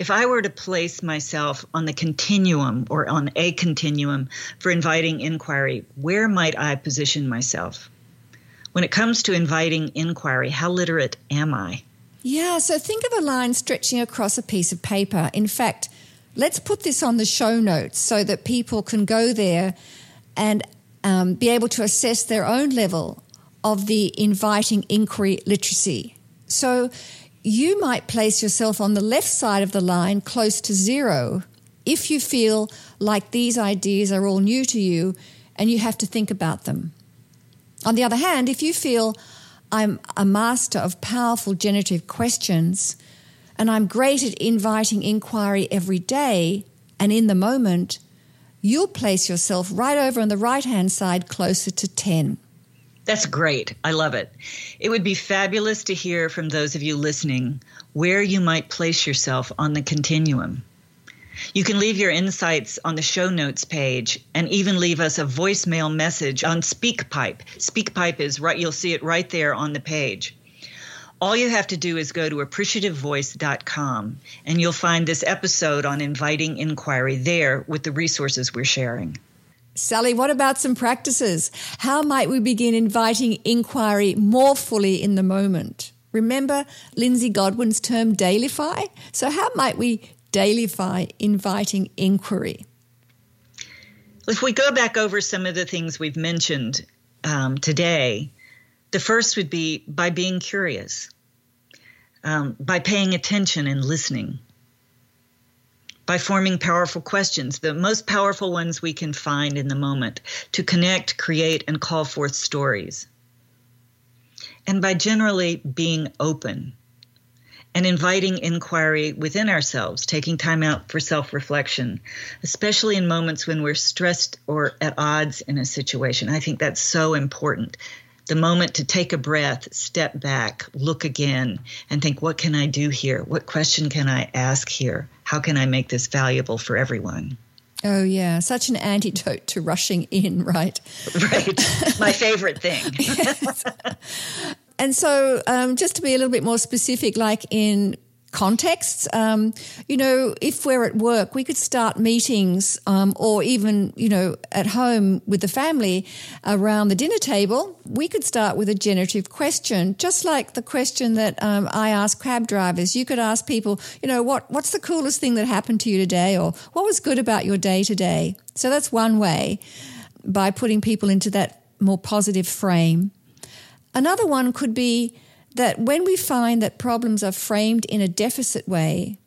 if 0.00 0.10
I 0.10 0.24
were 0.24 0.40
to 0.40 0.48
place 0.48 1.02
myself 1.02 1.66
on 1.74 1.84
the 1.84 1.92
continuum 1.92 2.86
or 2.88 3.06
on 3.08 3.30
a 3.36 3.52
continuum 3.52 4.30
for 4.58 4.70
inviting 4.70 5.20
inquiry, 5.20 5.84
where 5.94 6.26
might 6.26 6.58
I 6.58 6.74
position 6.76 7.28
myself? 7.28 7.90
When 8.72 8.82
it 8.82 8.90
comes 8.90 9.24
to 9.24 9.34
inviting 9.34 9.92
inquiry, 9.94 10.48
how 10.48 10.70
literate 10.70 11.18
am 11.30 11.52
I? 11.52 11.82
Yeah, 12.22 12.58
so 12.58 12.78
think 12.78 13.04
of 13.04 13.18
a 13.18 13.20
line 13.20 13.52
stretching 13.52 14.00
across 14.00 14.38
a 14.38 14.42
piece 14.42 14.72
of 14.72 14.80
paper. 14.80 15.30
In 15.34 15.46
fact, 15.46 15.90
let's 16.34 16.58
put 16.58 16.82
this 16.82 17.02
on 17.02 17.18
the 17.18 17.26
show 17.26 17.60
notes 17.60 17.98
so 17.98 18.24
that 18.24 18.44
people 18.44 18.82
can 18.82 19.04
go 19.04 19.34
there 19.34 19.74
and 20.34 20.62
um, 21.04 21.34
be 21.34 21.50
able 21.50 21.68
to 21.68 21.82
assess 21.82 22.22
their 22.22 22.46
own 22.46 22.70
level 22.70 23.22
of 23.62 23.86
the 23.86 24.14
inviting 24.16 24.86
inquiry 24.88 25.40
literacy. 25.46 26.14
So 26.46 26.90
you 27.42 27.80
might 27.80 28.06
place 28.06 28.42
yourself 28.42 28.80
on 28.80 28.94
the 28.94 29.00
left 29.00 29.28
side 29.28 29.62
of 29.62 29.72
the 29.72 29.80
line 29.80 30.20
close 30.20 30.60
to 30.60 30.74
zero 30.74 31.42
if 31.86 32.10
you 32.10 32.20
feel 32.20 32.70
like 32.98 33.30
these 33.30 33.56
ideas 33.56 34.12
are 34.12 34.26
all 34.26 34.40
new 34.40 34.64
to 34.64 34.78
you 34.78 35.14
and 35.56 35.70
you 35.70 35.78
have 35.78 35.96
to 35.98 36.06
think 36.06 36.30
about 36.30 36.64
them. 36.64 36.92
On 37.84 37.94
the 37.94 38.04
other 38.04 38.16
hand, 38.16 38.48
if 38.48 38.62
you 38.62 38.74
feel 38.74 39.14
I'm 39.72 40.00
a 40.16 40.24
master 40.24 40.78
of 40.78 41.00
powerful 41.00 41.54
generative 41.54 42.06
questions 42.06 42.96
and 43.56 43.70
I'm 43.70 43.86
great 43.86 44.22
at 44.22 44.34
inviting 44.34 45.02
inquiry 45.02 45.66
every 45.70 45.98
day 45.98 46.66
and 46.98 47.10
in 47.12 47.26
the 47.26 47.34
moment, 47.34 47.98
you'll 48.60 48.88
place 48.88 49.30
yourself 49.30 49.70
right 49.72 49.96
over 49.96 50.20
on 50.20 50.28
the 50.28 50.36
right 50.36 50.64
hand 50.64 50.92
side 50.92 51.28
closer 51.28 51.70
to 51.70 51.88
10. 51.88 52.36
That's 53.04 53.26
great. 53.26 53.74
I 53.82 53.92
love 53.92 54.14
it. 54.14 54.32
It 54.78 54.90
would 54.90 55.02
be 55.02 55.14
fabulous 55.14 55.84
to 55.84 55.94
hear 55.94 56.28
from 56.28 56.48
those 56.48 56.74
of 56.74 56.82
you 56.82 56.96
listening 56.96 57.62
where 57.92 58.22
you 58.22 58.40
might 58.40 58.68
place 58.68 59.06
yourself 59.06 59.50
on 59.58 59.72
the 59.72 59.82
continuum. 59.82 60.62
You 61.54 61.64
can 61.64 61.78
leave 61.78 61.96
your 61.96 62.10
insights 62.10 62.78
on 62.84 62.96
the 62.96 63.02
show 63.02 63.30
notes 63.30 63.64
page 63.64 64.20
and 64.34 64.48
even 64.48 64.78
leave 64.78 65.00
us 65.00 65.18
a 65.18 65.24
voicemail 65.24 65.92
message 65.92 66.44
on 66.44 66.60
SpeakPipe. 66.60 67.40
SpeakPipe 67.56 68.20
is 68.20 68.40
right, 68.40 68.58
you'll 68.58 68.72
see 68.72 68.92
it 68.92 69.02
right 69.02 69.28
there 69.30 69.54
on 69.54 69.72
the 69.72 69.80
page. 69.80 70.36
All 71.20 71.36
you 71.36 71.50
have 71.50 71.66
to 71.68 71.76
do 71.76 71.96
is 71.96 72.12
go 72.12 72.28
to 72.28 72.36
appreciativevoice.com 72.36 74.18
and 74.44 74.60
you'll 74.60 74.72
find 74.72 75.06
this 75.06 75.24
episode 75.26 75.86
on 75.86 76.00
inviting 76.00 76.58
inquiry 76.58 77.16
there 77.16 77.64
with 77.66 77.82
the 77.82 77.92
resources 77.92 78.54
we're 78.54 78.64
sharing. 78.64 79.16
Sally, 79.80 80.12
what 80.12 80.30
about 80.30 80.58
some 80.58 80.74
practices? 80.74 81.50
How 81.78 82.02
might 82.02 82.28
we 82.28 82.38
begin 82.38 82.74
inviting 82.74 83.38
inquiry 83.46 84.14
more 84.14 84.54
fully 84.54 85.02
in 85.02 85.14
the 85.14 85.22
moment? 85.22 85.92
Remember 86.12 86.66
Lindsey 86.96 87.30
Godwin's 87.30 87.80
term 87.80 88.14
dailify? 88.14 88.88
So, 89.12 89.30
how 89.30 89.48
might 89.54 89.78
we 89.78 90.02
dailify 90.32 91.10
inviting 91.18 91.88
inquiry? 91.96 92.66
If 94.28 94.42
we 94.42 94.52
go 94.52 94.70
back 94.70 94.98
over 94.98 95.20
some 95.22 95.46
of 95.46 95.54
the 95.54 95.64
things 95.64 95.98
we've 95.98 96.16
mentioned 96.16 96.84
um, 97.24 97.56
today, 97.56 98.32
the 98.90 99.00
first 99.00 99.38
would 99.38 99.48
be 99.48 99.82
by 99.88 100.10
being 100.10 100.40
curious, 100.40 101.08
um, 102.22 102.54
by 102.60 102.80
paying 102.80 103.14
attention 103.14 103.66
and 103.66 103.82
listening, 103.82 104.40
by 106.10 106.18
forming 106.18 106.58
powerful 106.58 107.00
questions, 107.00 107.60
the 107.60 107.72
most 107.72 108.04
powerful 108.04 108.50
ones 108.50 108.82
we 108.82 108.92
can 108.92 109.12
find 109.12 109.56
in 109.56 109.68
the 109.68 109.76
moment, 109.76 110.20
to 110.50 110.64
connect, 110.64 111.16
create, 111.16 111.62
and 111.68 111.80
call 111.80 112.04
forth 112.04 112.34
stories. 112.34 113.06
And 114.66 114.82
by 114.82 114.94
generally 114.94 115.54
being 115.54 116.08
open 116.18 116.72
and 117.76 117.86
inviting 117.86 118.38
inquiry 118.38 119.12
within 119.12 119.48
ourselves, 119.48 120.04
taking 120.04 120.36
time 120.36 120.64
out 120.64 120.90
for 120.90 120.98
self 120.98 121.32
reflection, 121.32 122.00
especially 122.42 122.96
in 122.96 123.06
moments 123.06 123.46
when 123.46 123.62
we're 123.62 123.76
stressed 123.76 124.40
or 124.48 124.72
at 124.80 124.94
odds 124.98 125.42
in 125.42 125.58
a 125.58 125.64
situation. 125.64 126.28
I 126.28 126.40
think 126.40 126.58
that's 126.58 126.80
so 126.80 127.14
important. 127.14 127.76
The 128.26 128.34
moment 128.34 128.74
to 128.74 128.84
take 128.84 129.12
a 129.12 129.18
breath, 129.18 129.72
step 129.72 130.18
back, 130.18 130.66
look 130.74 131.04
again, 131.04 131.60
and 131.88 132.02
think, 132.02 132.20
what 132.20 132.36
can 132.36 132.56
I 132.56 132.66
do 132.66 132.88
here? 132.88 133.22
What 133.22 133.46
question 133.46 133.90
can 133.90 134.08
I 134.08 134.28
ask 134.34 134.68
here? 134.68 135.08
How 135.30 135.38
can 135.38 135.56
I 135.56 135.64
make 135.64 135.90
this 135.90 136.08
valuable 136.08 136.58
for 136.58 136.76
everyone? 136.76 137.38
Oh, 137.84 138.02
yeah. 138.02 138.40
Such 138.40 138.68
an 138.68 138.74
antidote 138.74 139.46
to 139.46 139.60
rushing 139.60 140.08
in, 140.10 140.42
right? 140.42 140.80
Right. 141.14 141.56
My 142.00 142.10
favorite 142.10 142.60
thing. 142.60 142.92
And 144.80 144.96
so, 144.96 145.40
um, 145.46 145.76
just 145.76 145.94
to 145.96 146.02
be 146.02 146.14
a 146.14 146.18
little 146.18 146.32
bit 146.32 146.42
more 146.42 146.58
specific, 146.58 147.16
like 147.16 147.44
in 147.50 147.96
contexts, 148.30 149.08
um, 149.12 149.52
you 149.88 149.96
know, 149.96 150.34
if 150.40 150.64
we're 150.64 150.84
at 150.84 150.96
work, 150.96 151.34
we 151.34 151.44
could 151.44 151.56
start 151.56 151.98
meetings 151.98 152.78
um, 152.86 153.12
or 153.16 153.42
even, 153.42 153.92
you 153.96 154.08
know, 154.08 154.36
at 154.52 154.68
home 154.68 155.20
with 155.26 155.40
the 155.40 155.48
family 155.48 156.06
around 156.46 156.88
the 156.88 156.94
dinner 156.94 157.18
table. 157.18 157.78
We 157.84 158.08
could 158.08 158.24
start 158.24 158.56
with 158.56 158.68
a 158.68 158.74
generative 158.74 159.28
question, 159.28 159.96
just 159.98 160.24
like 160.24 160.54
the 160.54 160.62
question 160.62 161.14
that 161.14 161.42
um, 161.42 161.68
I 161.72 161.90
ask 161.90 162.22
cab 162.22 162.46
drivers. 162.46 162.94
You 162.94 163.04
could 163.04 163.18
ask 163.18 163.46
people, 163.46 163.80
you 164.02 164.08
know, 164.08 164.22
what, 164.22 164.50
what's 164.50 164.70
the 164.70 164.80
coolest 164.80 165.20
thing 165.20 165.34
that 165.34 165.46
happened 165.46 165.80
to 165.80 165.90
you 165.90 165.98
today 165.98 166.38
or 166.38 166.52
what 166.72 166.84
was 166.84 167.00
good 167.00 167.18
about 167.18 167.44
your 167.44 167.58
day 167.58 167.82
today? 167.82 168.36
So 168.54 168.70
that's 168.70 168.92
one 168.92 169.18
way 169.18 169.58
by 170.24 170.50
putting 170.50 170.80
people 170.80 171.08
into 171.08 171.30
that 171.30 171.64
more 171.80 171.98
positive 171.98 172.46
frame. 172.46 173.10
Another 173.94 174.26
one 174.26 174.52
could 174.52 174.74
be 174.74 175.18
that 175.54 175.78
when 175.78 176.04
we 176.04 176.16
find 176.16 176.62
that 176.62 176.78
problems 176.78 177.22
are 177.22 177.32
framed 177.32 177.84
in 177.86 178.00
a 178.00 178.08
deficit 178.08 178.68
way, 178.68 179.18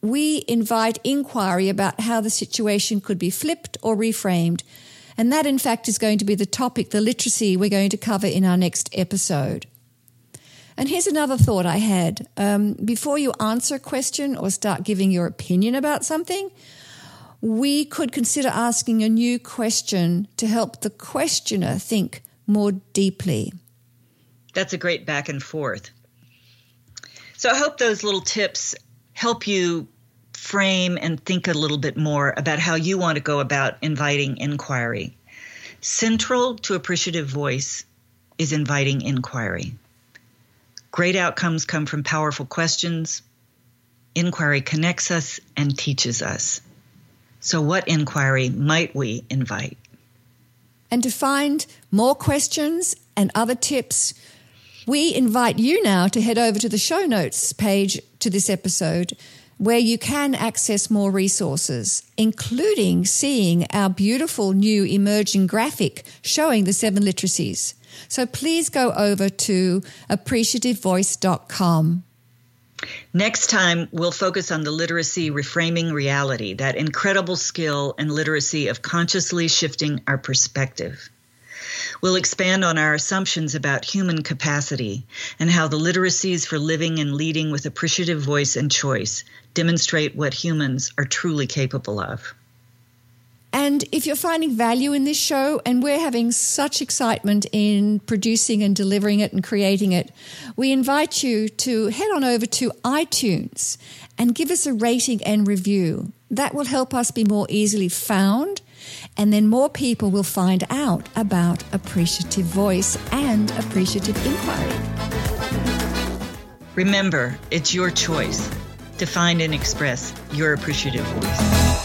we 0.00 0.44
invite 0.48 0.98
inquiry 1.04 1.68
about 1.68 2.00
how 2.00 2.20
the 2.20 2.30
situation 2.30 3.00
could 3.00 3.18
be 3.18 3.30
flipped 3.30 3.76
or 3.82 3.96
reframed. 3.96 4.62
And 5.16 5.32
that, 5.32 5.46
in 5.46 5.58
fact, 5.58 5.88
is 5.88 5.98
going 5.98 6.18
to 6.18 6.24
be 6.24 6.34
the 6.34 6.46
topic, 6.46 6.90
the 6.90 7.00
literacy 7.00 7.56
we're 7.56 7.70
going 7.70 7.90
to 7.90 7.96
cover 7.96 8.26
in 8.26 8.44
our 8.44 8.56
next 8.56 8.88
episode. 8.92 9.66
And 10.76 10.88
here's 10.88 11.06
another 11.06 11.38
thought 11.38 11.64
I 11.64 11.78
had. 11.78 12.28
Um, 12.36 12.74
before 12.74 13.18
you 13.18 13.32
answer 13.40 13.76
a 13.76 13.80
question 13.80 14.36
or 14.36 14.50
start 14.50 14.82
giving 14.84 15.10
your 15.10 15.26
opinion 15.26 15.74
about 15.74 16.04
something, 16.04 16.50
we 17.40 17.86
could 17.86 18.12
consider 18.12 18.48
asking 18.48 19.02
a 19.02 19.08
new 19.08 19.38
question 19.38 20.28
to 20.36 20.46
help 20.46 20.82
the 20.82 20.90
questioner 20.90 21.78
think 21.78 22.22
more 22.46 22.72
deeply 22.72 23.52
that's 24.56 24.72
a 24.72 24.78
great 24.78 25.04
back 25.04 25.28
and 25.28 25.42
forth. 25.42 25.90
So 27.36 27.50
I 27.50 27.58
hope 27.58 27.76
those 27.76 28.02
little 28.02 28.22
tips 28.22 28.74
help 29.12 29.46
you 29.46 29.86
frame 30.32 30.96
and 30.98 31.22
think 31.22 31.46
a 31.46 31.52
little 31.52 31.76
bit 31.76 31.98
more 31.98 32.32
about 32.34 32.58
how 32.58 32.74
you 32.74 32.96
want 32.96 33.16
to 33.16 33.22
go 33.22 33.40
about 33.40 33.74
inviting 33.82 34.38
inquiry. 34.38 35.14
Central 35.82 36.56
to 36.56 36.74
appreciative 36.74 37.26
voice 37.26 37.84
is 38.38 38.54
inviting 38.54 39.02
inquiry. 39.02 39.74
Great 40.90 41.16
outcomes 41.16 41.66
come 41.66 41.84
from 41.84 42.02
powerful 42.02 42.46
questions. 42.46 43.20
Inquiry 44.14 44.62
connects 44.62 45.10
us 45.10 45.38
and 45.54 45.76
teaches 45.76 46.22
us. 46.22 46.62
So, 47.40 47.60
what 47.60 47.88
inquiry 47.88 48.48
might 48.48 48.96
we 48.96 49.22
invite? 49.28 49.76
And 50.90 51.02
to 51.02 51.10
find 51.10 51.66
more 51.90 52.14
questions 52.14 52.96
and 53.16 53.30
other 53.34 53.54
tips, 53.54 54.14
we 54.86 55.14
invite 55.14 55.58
you 55.58 55.82
now 55.82 56.06
to 56.08 56.20
head 56.20 56.38
over 56.38 56.58
to 56.60 56.68
the 56.68 56.78
show 56.78 57.00
notes 57.06 57.52
page 57.52 58.00
to 58.20 58.30
this 58.30 58.48
episode 58.48 59.16
where 59.58 59.78
you 59.78 59.98
can 59.98 60.34
access 60.34 60.90
more 60.90 61.10
resources, 61.10 62.02
including 62.16 63.04
seeing 63.04 63.66
our 63.72 63.90
beautiful 63.90 64.52
new 64.52 64.84
emerging 64.84 65.46
graphic 65.46 66.04
showing 66.22 66.64
the 66.64 66.72
seven 66.72 67.02
literacies. 67.02 67.74
So 68.08 68.26
please 68.26 68.68
go 68.68 68.92
over 68.92 69.28
to 69.28 69.82
appreciativevoice.com. 70.10 72.04
Next 73.14 73.48
time, 73.48 73.88
we'll 73.90 74.12
focus 74.12 74.52
on 74.52 74.62
the 74.62 74.70
literacy 74.70 75.30
reframing 75.30 75.92
reality, 75.92 76.54
that 76.54 76.76
incredible 76.76 77.36
skill 77.36 77.94
and 77.98 78.12
literacy 78.12 78.68
of 78.68 78.82
consciously 78.82 79.48
shifting 79.48 80.02
our 80.06 80.18
perspective. 80.18 81.08
We'll 82.00 82.16
expand 82.16 82.64
on 82.64 82.78
our 82.78 82.94
assumptions 82.94 83.54
about 83.54 83.84
human 83.84 84.22
capacity 84.22 85.04
and 85.38 85.50
how 85.50 85.68
the 85.68 85.78
literacies 85.78 86.46
for 86.46 86.58
living 86.58 86.98
and 86.98 87.14
leading 87.14 87.50
with 87.50 87.66
appreciative 87.66 88.20
voice 88.20 88.56
and 88.56 88.70
choice 88.70 89.24
demonstrate 89.54 90.14
what 90.16 90.34
humans 90.34 90.92
are 90.98 91.04
truly 91.04 91.46
capable 91.46 92.00
of. 92.00 92.34
And 93.52 93.84
if 93.90 94.06
you're 94.06 94.16
finding 94.16 94.54
value 94.54 94.92
in 94.92 95.04
this 95.04 95.16
show, 95.16 95.62
and 95.64 95.82
we're 95.82 95.98
having 95.98 96.30
such 96.30 96.82
excitement 96.82 97.46
in 97.52 98.00
producing 98.00 98.62
and 98.62 98.76
delivering 98.76 99.20
it 99.20 99.32
and 99.32 99.42
creating 99.42 99.92
it, 99.92 100.12
we 100.56 100.72
invite 100.72 101.22
you 101.22 101.48
to 101.48 101.86
head 101.86 102.10
on 102.14 102.22
over 102.22 102.44
to 102.44 102.70
iTunes 102.84 103.78
and 104.18 104.34
give 104.34 104.50
us 104.50 104.66
a 104.66 104.74
rating 104.74 105.22
and 105.24 105.48
review. 105.48 106.12
That 106.30 106.54
will 106.54 106.66
help 106.66 106.92
us 106.92 107.10
be 107.10 107.24
more 107.24 107.46
easily 107.48 107.88
found 107.88 108.60
and 109.16 109.32
then 109.32 109.48
more 109.48 109.68
people 109.68 110.10
will 110.10 110.22
find 110.22 110.64
out 110.70 111.08
about 111.16 111.62
appreciative 111.72 112.46
voice 112.46 112.98
and 113.12 113.50
appreciative 113.52 114.16
inquiry. 114.26 114.72
Remember, 116.74 117.38
it's 117.50 117.74
your 117.74 117.90
choice 117.90 118.48
to 118.98 119.06
find 119.06 119.40
and 119.40 119.54
express 119.54 120.12
your 120.32 120.52
appreciative 120.52 121.04
voice. 121.06 121.76